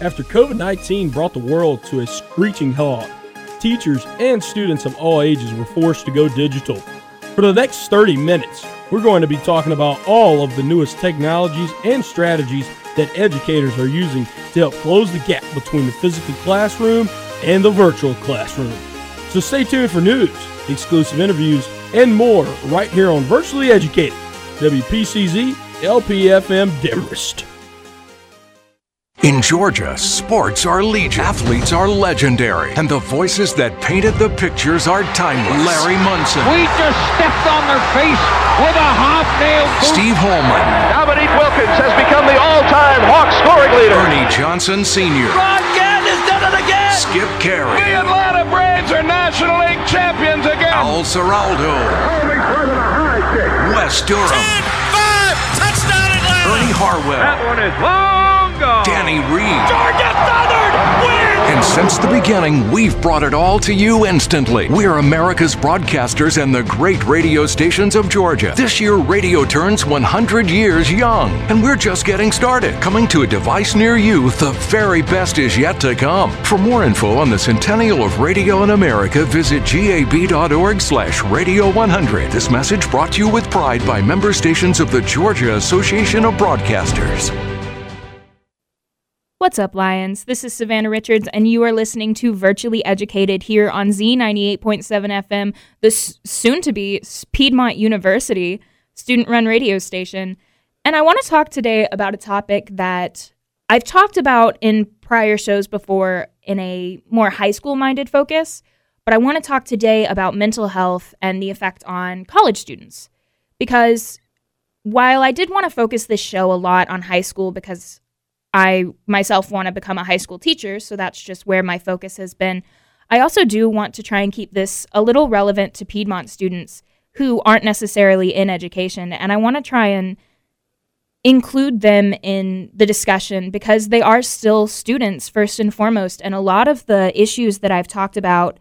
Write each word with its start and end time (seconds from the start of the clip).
After 0.00 0.22
COVID 0.22 0.56
19 0.56 1.10
brought 1.10 1.34
the 1.34 1.40
world 1.40 1.84
to 1.84 2.00
a 2.00 2.06
screeching 2.06 2.72
halt, 2.72 3.06
teachers 3.60 4.06
and 4.18 4.42
students 4.42 4.86
of 4.86 4.96
all 4.96 5.20
ages 5.20 5.52
were 5.52 5.66
forced 5.66 6.06
to 6.06 6.10
go 6.10 6.26
digital. 6.26 6.76
For 7.34 7.42
the 7.42 7.52
next 7.52 7.88
30 7.88 8.16
minutes, 8.16 8.64
we're 8.90 9.02
going 9.02 9.20
to 9.20 9.26
be 9.26 9.36
talking 9.36 9.72
about 9.72 10.00
all 10.08 10.42
of 10.42 10.56
the 10.56 10.62
newest 10.62 10.96
technologies 11.00 11.70
and 11.84 12.02
strategies 12.02 12.66
that 12.96 13.10
educators 13.14 13.78
are 13.78 13.88
using 13.88 14.24
to 14.24 14.60
help 14.60 14.74
close 14.76 15.12
the 15.12 15.18
gap 15.20 15.44
between 15.52 15.84
the 15.84 15.92
physical 15.92 16.32
classroom 16.44 17.06
and 17.44 17.62
the 17.62 17.70
virtual 17.70 18.14
classroom. 18.14 18.72
So 19.28 19.40
stay 19.40 19.64
tuned 19.64 19.90
for 19.90 20.00
news, 20.00 20.34
exclusive 20.70 21.20
interviews, 21.20 21.68
and 21.92 22.14
more 22.14 22.44
right 22.66 22.88
here 22.88 23.10
on 23.10 23.22
Virtually 23.24 23.70
Educated, 23.70 24.18
WPCZ 24.60 25.52
LPFM 25.82 26.70
Demorest. 26.80 27.49
In 29.20 29.42
Georgia, 29.42 29.98
sports 29.98 30.64
are 30.64 30.82
legion, 30.82 31.20
athletes 31.20 31.76
are 31.76 31.84
legendary, 31.84 32.72
and 32.72 32.88
the 32.88 33.04
voices 33.04 33.52
that 33.60 33.76
painted 33.84 34.16
the 34.16 34.32
pictures 34.32 34.88
are 34.88 35.04
timeless. 35.12 35.60
Larry 35.60 36.00
Munson. 36.00 36.40
We 36.48 36.64
just 36.80 36.96
stepped 37.20 37.44
on 37.44 37.68
their 37.68 37.84
face 37.92 38.24
with 38.64 38.72
a 38.80 38.90
hobnail 38.96 39.68
boot. 39.76 39.92
Steve 39.92 40.16
Holman. 40.16 40.64
Dominique 40.88 41.36
Wilkins 41.36 41.76
has 41.84 41.92
become 42.00 42.24
the 42.24 42.40
all-time 42.40 43.04
Hawk 43.12 43.28
scoring 43.44 43.68
leader. 43.76 44.00
Ernie 44.00 44.24
Johnson 44.32 44.88
Sr. 44.88 45.28
Ron 45.36 45.60
Gant 45.76 46.08
has 46.08 46.20
done 46.24 46.40
it 46.40 46.56
again. 46.56 46.88
Skip 46.96 47.28
Caray. 47.44 47.76
The 47.76 48.00
Atlanta 48.00 48.48
Braves 48.48 48.88
are 48.88 49.04
National 49.04 49.60
League 49.68 49.84
champions 49.84 50.48
again. 50.48 50.72
Al 50.72 51.04
Ciraldo. 51.04 51.76
Wes 53.76 54.00
Durham. 54.00 54.32
Ten, 54.32 54.64
five, 54.88 55.36
touchdown 55.60 56.08
Atlanta. 56.08 56.56
Ernie 56.56 56.72
Harwell. 56.72 57.20
That 57.20 57.44
one 57.44 57.60
is 57.60 57.76
long 57.84 58.39
Danny 58.60 59.18
Reed. 59.32 59.60
Georgia 59.68 60.12
Southern 60.28 61.04
wins. 61.04 61.30
And 61.50 61.64
since 61.64 61.96
the 61.96 62.08
beginning, 62.08 62.70
we've 62.70 63.00
brought 63.00 63.22
it 63.22 63.32
all 63.32 63.58
to 63.60 63.72
you 63.72 64.06
instantly. 64.06 64.68
We're 64.68 64.98
America's 64.98 65.56
broadcasters 65.56 66.40
and 66.40 66.54
the 66.54 66.62
great 66.64 67.02
radio 67.06 67.46
stations 67.46 67.96
of 67.96 68.10
Georgia. 68.10 68.52
This 68.54 68.78
year, 68.78 68.96
radio 68.96 69.46
turns 69.46 69.86
100 69.86 70.50
years 70.50 70.92
young, 70.92 71.30
and 71.50 71.62
we're 71.62 71.76
just 71.76 72.04
getting 72.04 72.30
started. 72.32 72.80
Coming 72.82 73.08
to 73.08 73.22
a 73.22 73.26
device 73.26 73.74
near 73.74 73.96
you, 73.96 74.30
the 74.32 74.52
very 74.68 75.00
best 75.00 75.38
is 75.38 75.56
yet 75.56 75.80
to 75.80 75.94
come. 75.94 76.30
For 76.44 76.58
more 76.58 76.84
info 76.84 77.16
on 77.16 77.30
the 77.30 77.38
centennial 77.38 78.04
of 78.04 78.20
radio 78.20 78.62
in 78.62 78.70
America, 78.70 79.24
visit 79.24 79.64
gab.org 79.64 80.82
slash 80.82 81.24
radio 81.24 81.72
100. 81.72 82.30
This 82.30 82.50
message 82.50 82.90
brought 82.90 83.12
to 83.12 83.20
you 83.20 83.28
with 83.28 83.50
pride 83.50 83.84
by 83.86 84.02
member 84.02 84.34
stations 84.34 84.80
of 84.80 84.90
the 84.90 85.00
Georgia 85.00 85.56
Association 85.56 86.26
of 86.26 86.34
Broadcasters. 86.34 87.49
What's 89.40 89.58
up, 89.58 89.74
Lions? 89.74 90.24
This 90.24 90.44
is 90.44 90.52
Savannah 90.52 90.90
Richards, 90.90 91.26
and 91.32 91.48
you 91.48 91.62
are 91.62 91.72
listening 91.72 92.12
to 92.16 92.34
Virtually 92.34 92.84
Educated 92.84 93.44
here 93.44 93.70
on 93.70 93.88
Z98.7 93.88 94.60
FM, 94.60 95.54
the 95.80 95.86
s- 95.86 96.20
soon 96.26 96.60
to 96.60 96.74
be 96.74 97.00
Piedmont 97.32 97.78
University 97.78 98.60
student 98.92 99.30
run 99.30 99.46
radio 99.46 99.78
station. 99.78 100.36
And 100.84 100.94
I 100.94 101.00
want 101.00 101.22
to 101.22 101.26
talk 101.26 101.48
today 101.48 101.88
about 101.90 102.12
a 102.12 102.18
topic 102.18 102.68
that 102.72 103.32
I've 103.70 103.82
talked 103.82 104.18
about 104.18 104.58
in 104.60 104.84
prior 105.00 105.38
shows 105.38 105.66
before 105.66 106.26
in 106.42 106.58
a 106.58 106.98
more 107.10 107.30
high 107.30 107.52
school 107.52 107.76
minded 107.76 108.10
focus, 108.10 108.62
but 109.06 109.14
I 109.14 109.16
want 109.16 109.42
to 109.42 109.48
talk 109.48 109.64
today 109.64 110.04
about 110.04 110.36
mental 110.36 110.68
health 110.68 111.14
and 111.22 111.42
the 111.42 111.48
effect 111.48 111.82
on 111.84 112.26
college 112.26 112.58
students. 112.58 113.08
Because 113.58 114.20
while 114.82 115.22
I 115.22 115.32
did 115.32 115.48
want 115.48 115.64
to 115.64 115.70
focus 115.70 116.04
this 116.04 116.20
show 116.20 116.52
a 116.52 116.60
lot 116.60 116.90
on 116.90 117.00
high 117.00 117.22
school 117.22 117.52
because 117.52 118.02
I 118.52 118.86
myself 119.06 119.50
want 119.50 119.66
to 119.66 119.72
become 119.72 119.98
a 119.98 120.04
high 120.04 120.16
school 120.16 120.38
teacher, 120.38 120.80
so 120.80 120.96
that's 120.96 121.20
just 121.20 121.46
where 121.46 121.62
my 121.62 121.78
focus 121.78 122.16
has 122.16 122.34
been. 122.34 122.62
I 123.08 123.20
also 123.20 123.44
do 123.44 123.68
want 123.68 123.94
to 123.94 124.02
try 124.02 124.20
and 124.20 124.32
keep 124.32 124.52
this 124.52 124.86
a 124.92 125.02
little 125.02 125.28
relevant 125.28 125.74
to 125.74 125.84
Piedmont 125.84 126.30
students 126.30 126.82
who 127.14 127.40
aren't 127.42 127.64
necessarily 127.64 128.34
in 128.34 128.50
education, 128.50 129.12
and 129.12 129.32
I 129.32 129.36
want 129.36 129.56
to 129.56 129.62
try 129.62 129.88
and 129.88 130.16
include 131.22 131.80
them 131.80 132.14
in 132.22 132.70
the 132.72 132.86
discussion 132.86 133.50
because 133.50 133.88
they 133.88 134.00
are 134.00 134.22
still 134.22 134.66
students 134.66 135.28
first 135.28 135.60
and 135.60 135.74
foremost, 135.74 136.20
and 136.24 136.34
a 136.34 136.40
lot 136.40 136.66
of 136.66 136.86
the 136.86 137.12
issues 137.20 137.58
that 137.58 137.70
I've 137.70 137.88
talked 137.88 138.16
about 138.16 138.58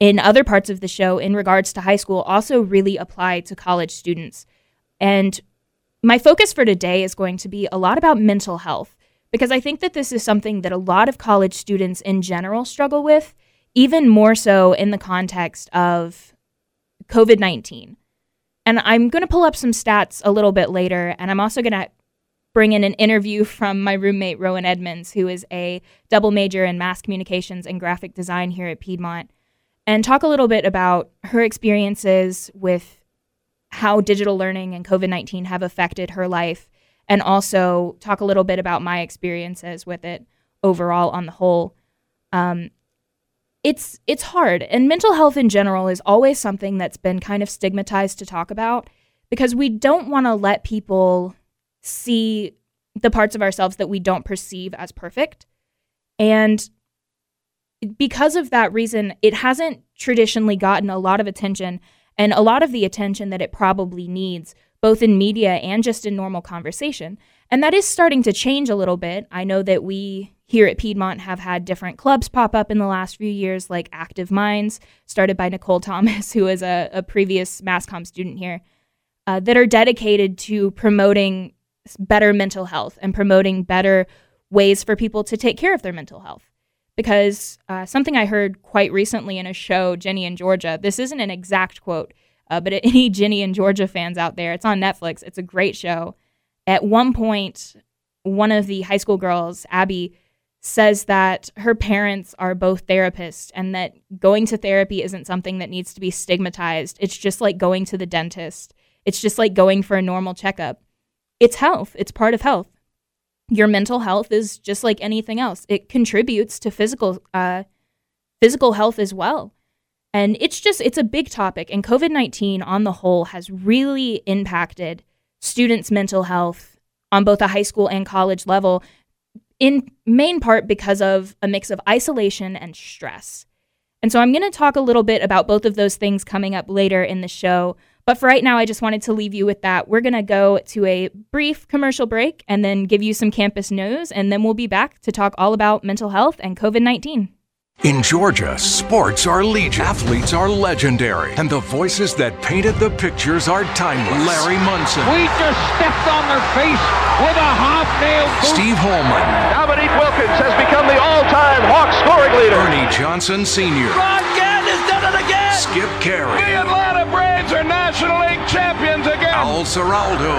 in 0.00 0.18
other 0.18 0.44
parts 0.44 0.70
of 0.70 0.80
the 0.80 0.88
show 0.88 1.18
in 1.18 1.34
regards 1.34 1.72
to 1.72 1.80
high 1.80 1.96
school 1.96 2.20
also 2.22 2.60
really 2.60 2.96
apply 2.96 3.40
to 3.40 3.56
college 3.56 3.90
students. 3.90 4.46
And 5.00 5.40
my 6.02 6.18
focus 6.18 6.52
for 6.52 6.64
today 6.64 7.02
is 7.02 7.14
going 7.14 7.36
to 7.38 7.48
be 7.48 7.68
a 7.70 7.78
lot 7.78 7.98
about 7.98 8.18
mental 8.18 8.58
health 8.58 8.96
because 9.32 9.50
I 9.50 9.60
think 9.60 9.80
that 9.80 9.92
this 9.92 10.12
is 10.12 10.22
something 10.22 10.62
that 10.62 10.72
a 10.72 10.76
lot 10.76 11.08
of 11.08 11.18
college 11.18 11.54
students 11.54 12.00
in 12.00 12.22
general 12.22 12.64
struggle 12.64 13.02
with, 13.02 13.34
even 13.74 14.08
more 14.08 14.34
so 14.34 14.72
in 14.72 14.90
the 14.90 14.98
context 14.98 15.68
of 15.72 16.34
COVID 17.08 17.38
19. 17.38 17.96
And 18.66 18.80
I'm 18.80 19.08
going 19.08 19.22
to 19.22 19.28
pull 19.28 19.44
up 19.44 19.56
some 19.56 19.70
stats 19.70 20.20
a 20.24 20.30
little 20.30 20.52
bit 20.52 20.70
later, 20.70 21.14
and 21.18 21.30
I'm 21.30 21.40
also 21.40 21.62
going 21.62 21.72
to 21.72 21.88
bring 22.52 22.72
in 22.72 22.84
an 22.84 22.94
interview 22.94 23.44
from 23.44 23.82
my 23.82 23.92
roommate, 23.92 24.38
Rowan 24.38 24.64
Edmonds, 24.64 25.12
who 25.12 25.28
is 25.28 25.46
a 25.52 25.80
double 26.08 26.30
major 26.30 26.64
in 26.64 26.76
mass 26.76 27.00
communications 27.00 27.66
and 27.66 27.80
graphic 27.80 28.14
design 28.14 28.50
here 28.50 28.66
at 28.66 28.80
Piedmont, 28.80 29.30
and 29.86 30.04
talk 30.04 30.22
a 30.22 30.28
little 30.28 30.48
bit 30.48 30.66
about 30.66 31.10
her 31.24 31.40
experiences 31.40 32.50
with 32.54 33.00
how 33.70 34.00
digital 34.00 34.36
learning 34.36 34.74
and 34.74 34.84
COVID 34.84 35.08
19 35.08 35.44
have 35.46 35.62
affected 35.62 36.10
her 36.10 36.26
life 36.26 36.68
and 37.08 37.22
also 37.22 37.96
talk 38.00 38.20
a 38.20 38.24
little 38.24 38.44
bit 38.44 38.58
about 38.58 38.82
my 38.82 39.00
experiences 39.00 39.86
with 39.86 40.04
it 40.04 40.26
overall 40.62 41.10
on 41.10 41.26
the 41.26 41.32
whole. 41.32 41.74
Um, 42.32 42.70
it's 43.64 43.98
it's 44.06 44.22
hard, 44.22 44.62
and 44.62 44.88
mental 44.88 45.14
health 45.14 45.36
in 45.36 45.48
general 45.48 45.88
is 45.88 46.02
always 46.06 46.38
something 46.38 46.78
that's 46.78 46.96
been 46.96 47.18
kind 47.18 47.42
of 47.42 47.50
stigmatized 47.50 48.18
to 48.18 48.26
talk 48.26 48.50
about 48.50 48.88
because 49.30 49.54
we 49.54 49.68
don't 49.68 50.08
want 50.08 50.26
to 50.26 50.34
let 50.34 50.64
people 50.64 51.34
see 51.82 52.54
the 53.00 53.10
parts 53.10 53.34
of 53.34 53.42
ourselves 53.42 53.76
that 53.76 53.88
we 53.88 53.98
don't 53.98 54.24
perceive 54.24 54.74
as 54.74 54.92
perfect, 54.92 55.46
and 56.18 56.68
because 57.96 58.36
of 58.36 58.50
that 58.50 58.72
reason, 58.72 59.14
it 59.22 59.34
hasn't 59.34 59.82
traditionally 59.96 60.56
gotten 60.56 60.90
a 60.90 60.98
lot 60.98 61.20
of 61.20 61.26
attention 61.26 61.80
and 62.16 62.32
a 62.32 62.40
lot 62.40 62.62
of 62.62 62.72
the 62.72 62.84
attention 62.84 63.30
that 63.30 63.40
it 63.40 63.52
probably 63.52 64.08
needs 64.08 64.54
both 64.80 65.02
in 65.02 65.18
media 65.18 65.54
and 65.54 65.82
just 65.82 66.06
in 66.06 66.16
normal 66.16 66.40
conversation. 66.40 67.18
And 67.50 67.62
that 67.62 67.74
is 67.74 67.86
starting 67.86 68.22
to 68.24 68.32
change 68.32 68.68
a 68.68 68.76
little 68.76 68.96
bit. 68.96 69.26
I 69.30 69.44
know 69.44 69.62
that 69.62 69.82
we 69.82 70.34
here 70.48 70.66
at 70.66 70.78
Piedmont 70.78 71.20
have 71.20 71.40
had 71.40 71.66
different 71.66 71.98
clubs 71.98 72.28
pop 72.28 72.54
up 72.54 72.70
in 72.70 72.78
the 72.78 72.86
last 72.86 73.16
few 73.16 73.30
years, 73.30 73.68
like 73.68 73.88
Active 73.92 74.30
Minds, 74.30 74.80
started 75.04 75.36
by 75.36 75.48
Nicole 75.48 75.80
Thomas, 75.80 76.32
who 76.32 76.46
is 76.46 76.62
a, 76.62 76.88
a 76.92 77.02
previous 77.02 77.60
MassCom 77.60 78.06
student 78.06 78.38
here, 78.38 78.62
uh, 79.26 79.40
that 79.40 79.56
are 79.56 79.66
dedicated 79.66 80.38
to 80.38 80.70
promoting 80.72 81.52
better 81.98 82.32
mental 82.32 82.66
health 82.66 82.98
and 83.02 83.14
promoting 83.14 83.62
better 83.62 84.06
ways 84.50 84.82
for 84.82 84.96
people 84.96 85.24
to 85.24 85.36
take 85.36 85.58
care 85.58 85.74
of 85.74 85.82
their 85.82 85.92
mental 85.92 86.20
health. 86.20 86.42
Because 86.96 87.58
uh, 87.68 87.86
something 87.86 88.16
I 88.16 88.26
heard 88.26 88.62
quite 88.62 88.90
recently 88.90 89.38
in 89.38 89.46
a 89.46 89.52
show, 89.52 89.96
Ginny 89.96 90.24
and 90.24 90.36
Georgia, 90.36 90.78
this 90.82 90.98
isn't 90.98 91.20
an 91.20 91.30
exact 91.30 91.82
quote, 91.82 92.12
uh, 92.50 92.60
but 92.60 92.72
any 92.82 93.10
Ginny 93.10 93.42
and 93.42 93.54
Georgia 93.54 93.88
fans 93.88 94.18
out 94.18 94.36
there, 94.36 94.52
it's 94.52 94.64
on 94.64 94.80
Netflix. 94.80 95.22
It's 95.22 95.38
a 95.38 95.42
great 95.42 95.76
show. 95.76 96.14
At 96.66 96.84
one 96.84 97.12
point, 97.12 97.76
one 98.22 98.52
of 98.52 98.66
the 98.66 98.82
high 98.82 98.96
school 98.98 99.16
girls, 99.16 99.66
Abby, 99.70 100.14
says 100.60 101.04
that 101.04 101.50
her 101.58 101.74
parents 101.74 102.34
are 102.38 102.54
both 102.54 102.86
therapists 102.86 103.50
and 103.54 103.74
that 103.74 103.94
going 104.18 104.44
to 104.46 104.56
therapy 104.56 105.02
isn't 105.02 105.26
something 105.26 105.58
that 105.58 105.70
needs 105.70 105.94
to 105.94 106.00
be 106.00 106.10
stigmatized. 106.10 106.98
It's 107.00 107.16
just 107.16 107.40
like 107.40 107.58
going 107.58 107.84
to 107.86 107.98
the 107.98 108.06
dentist, 108.06 108.74
it's 109.04 109.20
just 109.20 109.38
like 109.38 109.54
going 109.54 109.82
for 109.82 109.96
a 109.96 110.02
normal 110.02 110.34
checkup. 110.34 110.82
It's 111.40 111.56
health, 111.56 111.94
it's 111.98 112.10
part 112.10 112.34
of 112.34 112.42
health. 112.42 112.68
Your 113.50 113.68
mental 113.68 114.00
health 114.00 114.30
is 114.30 114.58
just 114.58 114.84
like 114.84 114.98
anything 115.00 115.40
else. 115.40 115.64
It 115.68 115.88
contributes 115.88 116.58
to 116.58 116.70
physical 116.70 117.22
uh, 117.32 117.62
physical 118.42 118.72
health 118.72 118.98
as 118.98 119.14
well. 119.14 119.54
And 120.14 120.36
it's 120.40 120.60
just, 120.60 120.80
it's 120.80 120.98
a 120.98 121.04
big 121.04 121.30
topic. 121.30 121.68
And 121.70 121.84
COVID 121.84 122.10
19 122.10 122.62
on 122.62 122.84
the 122.84 122.92
whole 122.92 123.26
has 123.26 123.50
really 123.50 124.22
impacted 124.26 125.02
students' 125.40 125.90
mental 125.90 126.24
health 126.24 126.78
on 127.12 127.24
both 127.24 127.40
a 127.40 127.48
high 127.48 127.62
school 127.62 127.88
and 127.88 128.04
college 128.04 128.46
level, 128.46 128.82
in 129.58 129.90
main 130.06 130.40
part 130.40 130.66
because 130.66 131.00
of 131.02 131.36
a 131.42 131.48
mix 131.48 131.70
of 131.70 131.80
isolation 131.88 132.56
and 132.56 132.76
stress. 132.76 133.46
And 134.02 134.12
so 134.12 134.20
I'm 134.20 134.32
going 134.32 134.48
to 134.48 134.56
talk 134.56 134.76
a 134.76 134.80
little 134.80 135.02
bit 135.02 135.22
about 135.22 135.48
both 135.48 135.64
of 135.64 135.74
those 135.74 135.96
things 135.96 136.22
coming 136.22 136.54
up 136.54 136.66
later 136.68 137.02
in 137.02 137.20
the 137.20 137.28
show. 137.28 137.76
But 138.06 138.16
for 138.16 138.26
right 138.26 138.44
now, 138.44 138.56
I 138.56 138.64
just 138.64 138.80
wanted 138.80 139.02
to 139.02 139.12
leave 139.12 139.34
you 139.34 139.44
with 139.44 139.62
that. 139.62 139.88
We're 139.88 140.00
going 140.00 140.12
to 140.12 140.22
go 140.22 140.60
to 140.66 140.84
a 140.86 141.08
brief 141.32 141.66
commercial 141.66 142.06
break 142.06 142.44
and 142.46 142.64
then 142.64 142.84
give 142.84 143.02
you 143.02 143.12
some 143.12 143.30
campus 143.30 143.70
news. 143.70 144.12
And 144.12 144.30
then 144.30 144.42
we'll 144.42 144.54
be 144.54 144.68
back 144.68 145.00
to 145.00 145.12
talk 145.12 145.34
all 145.36 145.52
about 145.52 145.84
mental 145.84 146.10
health 146.10 146.36
and 146.38 146.56
COVID 146.56 146.80
19. 146.80 147.34
In 147.86 148.02
Georgia, 148.02 148.58
sports 148.58 149.24
are 149.24 149.44
legion, 149.44 149.86
athletes 149.86 150.32
are 150.34 150.50
legendary, 150.50 151.32
and 151.38 151.48
the 151.48 151.60
voices 151.60 152.12
that 152.16 152.34
painted 152.42 152.74
the 152.82 152.90
pictures 152.90 153.46
are 153.46 153.62
timeless. 153.78 154.18
Larry 154.26 154.58
Munson. 154.66 155.06
We 155.14 155.30
just 155.38 155.62
stepped 155.78 156.06
on 156.10 156.26
their 156.26 156.42
face 156.58 156.82
with 157.22 157.38
a 157.38 157.50
hobnail 157.54 158.26
boot. 158.42 158.50
Steve 158.50 158.74
Holman. 158.82 159.22
Dominique 159.54 159.94
Wilkins 159.94 160.42
has 160.42 160.50
become 160.58 160.90
the 160.90 160.98
all-time 160.98 161.62
Hawk 161.70 161.94
scoring 162.02 162.34
leader. 162.42 162.58
Ernie 162.58 162.90
Johnson 162.90 163.46
Sr., 163.46 163.94
Ron 163.94 164.26
Gant 164.34 164.66
has 164.66 164.82
done 164.90 165.06
it 165.14 165.22
again. 165.22 165.54
Skip 165.54 165.90
Caray, 166.02 166.50
The 166.50 166.66
Atlanta 166.66 167.06
Braves 167.14 167.54
are 167.54 167.62
National 167.62 168.18
League 168.26 168.42
champions 168.50 169.06
again. 169.06 169.38
Al 169.38 169.62
Ciraldo, 169.62 170.34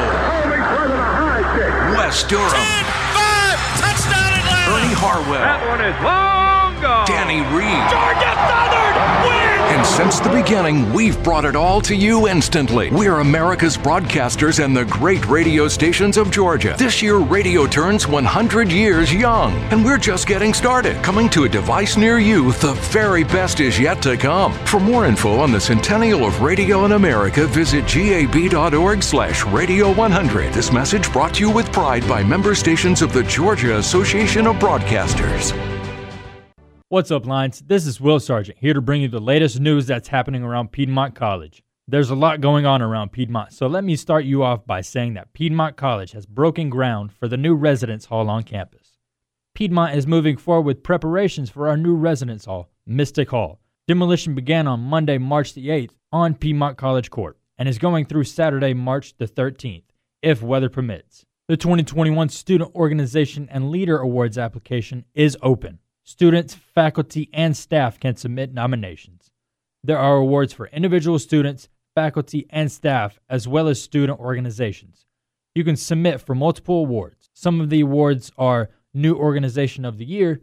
Wes 1.96 2.20
Durham, 2.28 2.52
Ten, 2.52 2.84
five, 3.16 3.56
touchdown 3.80 4.28
Atlanta. 4.28 4.76
Ernie 4.76 4.92
Harwell, 5.00 5.40
That 5.40 5.64
one 5.72 5.80
is 5.80 5.96
long 6.04 6.59
Danny 6.82 7.42
Reed. 7.56 7.84
Georgia 7.90 8.34
Southern 8.48 9.24
wins. 9.24 9.60
And 9.70 9.86
since 9.86 10.20
the 10.20 10.30
beginning, 10.30 10.92
we've 10.94 11.22
brought 11.24 11.46
it 11.46 11.56
all 11.56 11.80
to 11.82 11.96
you 11.96 12.28
instantly. 12.28 12.90
We're 12.90 13.20
America's 13.20 13.78
broadcasters 13.78 14.64
and 14.64 14.76
the 14.76 14.86
great 14.86 15.26
radio 15.28 15.68
stations 15.68 16.18
of 16.18 16.32
Georgia. 16.32 16.76
This 16.78 17.02
year, 17.02 17.18
radio 17.18 17.68
turns 17.68 18.08
100 18.08 18.72
years 18.72 19.14
young, 19.14 19.54
and 19.72 19.86
we're 19.86 19.98
just 19.98 20.26
getting 20.26 20.54
started. 20.54 21.02
Coming 21.04 21.30
to 21.30 21.44
a 21.44 21.50
device 21.50 21.98
near 21.98 22.18
you, 22.18 22.52
the 22.54 22.74
very 22.92 23.24
best 23.24 23.60
is 23.60 23.80
yet 23.80 24.02
to 24.02 24.18
come. 24.18 24.54
For 24.66 24.80
more 24.80 25.06
info 25.06 25.40
on 25.40 25.52
the 25.52 25.62
centennial 25.62 26.26
of 26.26 26.42
radio 26.42 26.86
in 26.86 26.94
America, 26.94 27.46
visit 27.46 27.86
gab.org 27.86 29.04
slash 29.04 29.46
radio 29.46 29.94
100. 29.94 30.54
This 30.54 30.72
message 30.72 31.12
brought 31.14 31.36
to 31.36 31.42
you 31.42 31.52
with 31.52 31.72
pride 31.72 32.08
by 32.08 32.24
member 32.24 32.56
stations 32.56 33.02
of 33.02 33.14
the 33.14 33.24
Georgia 33.24 33.78
Association 33.78 34.48
of 34.48 34.56
Broadcasters. 34.56 35.69
What's 36.92 37.12
up, 37.12 37.28
Lions? 37.28 37.62
This 37.68 37.86
is 37.86 38.02
Will 38.02 38.20
Sargent 38.20 38.58
here 38.58 38.74
to 38.74 38.82
bring 38.82 39.04
you 39.04 39.10
the 39.10 39.20
latest 39.20 39.60
news 39.60 39.86
that's 39.86 40.08
happening 40.08 40.42
around 40.42 40.72
Piedmont 40.72 41.14
College. 41.14 41.62
There's 41.88 42.10
a 42.10 42.16
lot 42.16 42.42
going 42.42 42.66
on 42.66 42.82
around 42.82 43.12
Piedmont, 43.12 43.54
so 43.54 43.68
let 43.68 43.84
me 43.84 43.96
start 43.96 44.26
you 44.26 44.42
off 44.42 44.66
by 44.66 44.82
saying 44.82 45.14
that 45.14 45.32
Piedmont 45.34 45.78
College 45.78 46.14
has 46.14 46.26
broken 46.26 46.68
ground 46.72 47.14
for 47.14 47.28
the 47.28 47.38
new 47.38 47.54
residence 47.54 48.06
hall 48.06 48.28
on 48.28 48.42
campus. 48.42 48.98
Piedmont 49.54 49.96
is 49.96 50.08
moving 50.08 50.36
forward 50.36 50.66
with 50.66 50.82
preparations 50.82 51.52
for 51.52 51.68
our 51.68 51.78
new 51.78 51.94
residence 51.94 52.46
hall, 52.46 52.72
Mystic 52.88 53.30
Hall. 53.30 53.60
Demolition 53.88 54.34
began 54.34 54.66
on 54.66 54.80
Monday, 54.80 55.20
March 55.20 55.54
the 55.54 55.68
8th 55.68 55.92
on 56.12 56.34
Piedmont 56.34 56.80
College 56.80 57.12
Court 57.12 57.38
and 57.60 57.70
is 57.70 57.78
going 57.78 58.08
through 58.08 58.24
Saturday, 58.24 58.74
March 58.74 59.16
the 59.20 59.28
13th, 59.28 59.84
if 60.24 60.42
weather 60.42 60.70
permits. 60.70 61.24
The 61.48 61.56
2021 61.56 62.30
Student 62.30 62.74
Organization 62.74 63.48
and 63.52 63.70
Leader 63.70 64.00
Awards 64.00 64.40
application 64.40 65.06
is 65.14 65.38
open. 65.44 65.78
Students, 66.10 66.56
faculty, 66.56 67.30
and 67.34 67.56
staff 67.56 68.00
can 68.00 68.16
submit 68.16 68.52
nominations. 68.52 69.30
There 69.84 70.00
are 70.00 70.18
awards 70.18 70.52
for 70.52 70.66
individual 70.70 71.20
students, 71.20 71.70
faculty, 71.94 72.48
and 72.50 72.72
staff, 72.72 73.20
as 73.30 73.48
well 73.48 73.68
as 73.68 73.80
student 73.80 74.20
organizations. 74.20 75.06
You 75.54 75.64
can 75.64 75.76
submit 75.76 76.20
for 76.20 76.34
multiple 76.34 76.80
awards. 76.80 77.30
Some 77.36 77.62
of 77.62 77.70
the 77.70 77.82
awards 77.82 78.32
are 78.40 78.72
New 78.92 79.14
Organization 79.14 79.86
of 79.86 80.00
the 80.00 80.06
Year, 80.06 80.42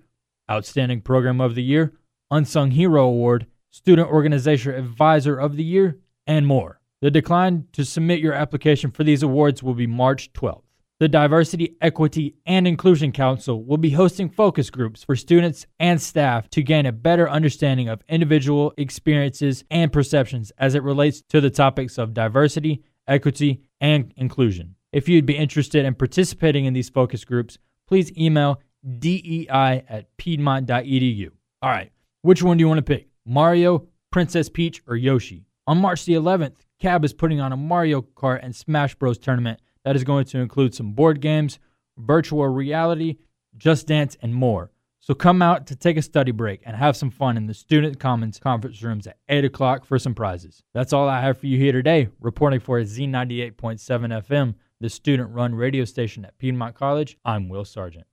Outstanding 0.48 1.00
Program 1.00 1.40
of 1.40 1.56
the 1.56 1.64
Year, 1.64 1.94
Unsung 2.30 2.70
Hero 2.70 3.04
Award, 3.04 3.48
Student 3.72 4.08
Organization 4.08 4.72
Advisor 4.72 5.36
of 5.36 5.56
the 5.56 5.64
Year, 5.64 5.98
and 6.28 6.46
more. 6.46 6.80
The 7.00 7.10
deadline 7.10 7.66
to 7.72 7.84
submit 7.84 8.20
your 8.20 8.34
application 8.34 8.92
for 8.92 9.02
these 9.02 9.24
awards 9.24 9.64
will 9.64 9.74
be 9.74 9.88
March 9.88 10.32
12th. 10.32 10.62
The 10.98 11.08
Diversity, 11.08 11.76
Equity, 11.82 12.36
and 12.46 12.66
Inclusion 12.66 13.12
Council 13.12 13.62
will 13.62 13.76
be 13.76 13.90
hosting 13.90 14.30
focus 14.30 14.70
groups 14.70 15.04
for 15.04 15.14
students 15.14 15.66
and 15.78 16.00
staff 16.00 16.48
to 16.48 16.62
gain 16.62 16.86
a 16.86 16.92
better 16.92 17.28
understanding 17.28 17.90
of 17.90 18.02
individual 18.08 18.72
experiences 18.78 19.62
and 19.70 19.92
perceptions 19.92 20.52
as 20.56 20.74
it 20.74 20.82
relates 20.82 21.20
to 21.28 21.42
the 21.42 21.50
topics 21.50 21.98
of 21.98 22.14
diversity, 22.14 22.82
equity, 23.06 23.60
and 23.78 24.14
inclusion. 24.16 24.74
If 24.90 25.06
you'd 25.06 25.26
be 25.26 25.36
interested 25.36 25.84
in 25.84 25.96
participating 25.96 26.64
in 26.64 26.72
these 26.72 26.88
focus 26.88 27.26
groups, 27.26 27.58
please 27.86 28.10
email 28.16 28.62
dei 28.98 29.46
at 29.50 30.16
piedmont.edu. 30.16 31.30
All 31.60 31.70
right, 31.70 31.92
which 32.22 32.42
one 32.42 32.56
do 32.56 32.62
you 32.62 32.68
want 32.68 32.78
to 32.78 32.82
pick? 32.82 33.08
Mario, 33.26 33.86
Princess 34.10 34.48
Peach, 34.48 34.82
or 34.86 34.96
Yoshi? 34.96 35.44
On 35.66 35.76
March 35.76 36.06
the 36.06 36.14
11th, 36.14 36.56
Cab 36.80 37.04
is 37.04 37.12
putting 37.12 37.38
on 37.38 37.52
a 37.52 37.56
Mario 37.56 38.00
Kart 38.00 38.40
and 38.42 38.56
Smash 38.56 38.94
Bros. 38.94 39.18
tournament 39.18 39.60
that 39.86 39.94
is 39.94 40.02
going 40.02 40.24
to 40.24 40.40
include 40.40 40.74
some 40.74 40.90
board 40.90 41.20
games, 41.20 41.60
virtual 41.96 42.48
reality, 42.48 43.18
Just 43.56 43.86
Dance, 43.86 44.16
and 44.20 44.34
more. 44.34 44.72
So 44.98 45.14
come 45.14 45.40
out 45.40 45.68
to 45.68 45.76
take 45.76 45.96
a 45.96 46.02
study 46.02 46.32
break 46.32 46.60
and 46.66 46.76
have 46.76 46.96
some 46.96 47.08
fun 47.08 47.36
in 47.36 47.46
the 47.46 47.54
Student 47.54 48.00
Commons 48.00 48.40
conference 48.40 48.82
rooms 48.82 49.06
at 49.06 49.18
8 49.28 49.44
o'clock 49.44 49.84
for 49.84 49.96
some 50.00 50.12
prizes. 50.12 50.64
That's 50.74 50.92
all 50.92 51.08
I 51.08 51.20
have 51.20 51.38
for 51.38 51.46
you 51.46 51.56
here 51.56 51.70
today. 51.70 52.08
Reporting 52.20 52.58
for 52.58 52.80
Z98.7 52.80 53.54
FM, 53.54 54.56
the 54.80 54.88
student 54.88 55.32
run 55.32 55.54
radio 55.54 55.84
station 55.84 56.24
at 56.24 56.36
Piedmont 56.36 56.74
College, 56.74 57.16
I'm 57.24 57.48
Will 57.48 57.64
Sargent. 57.64 58.08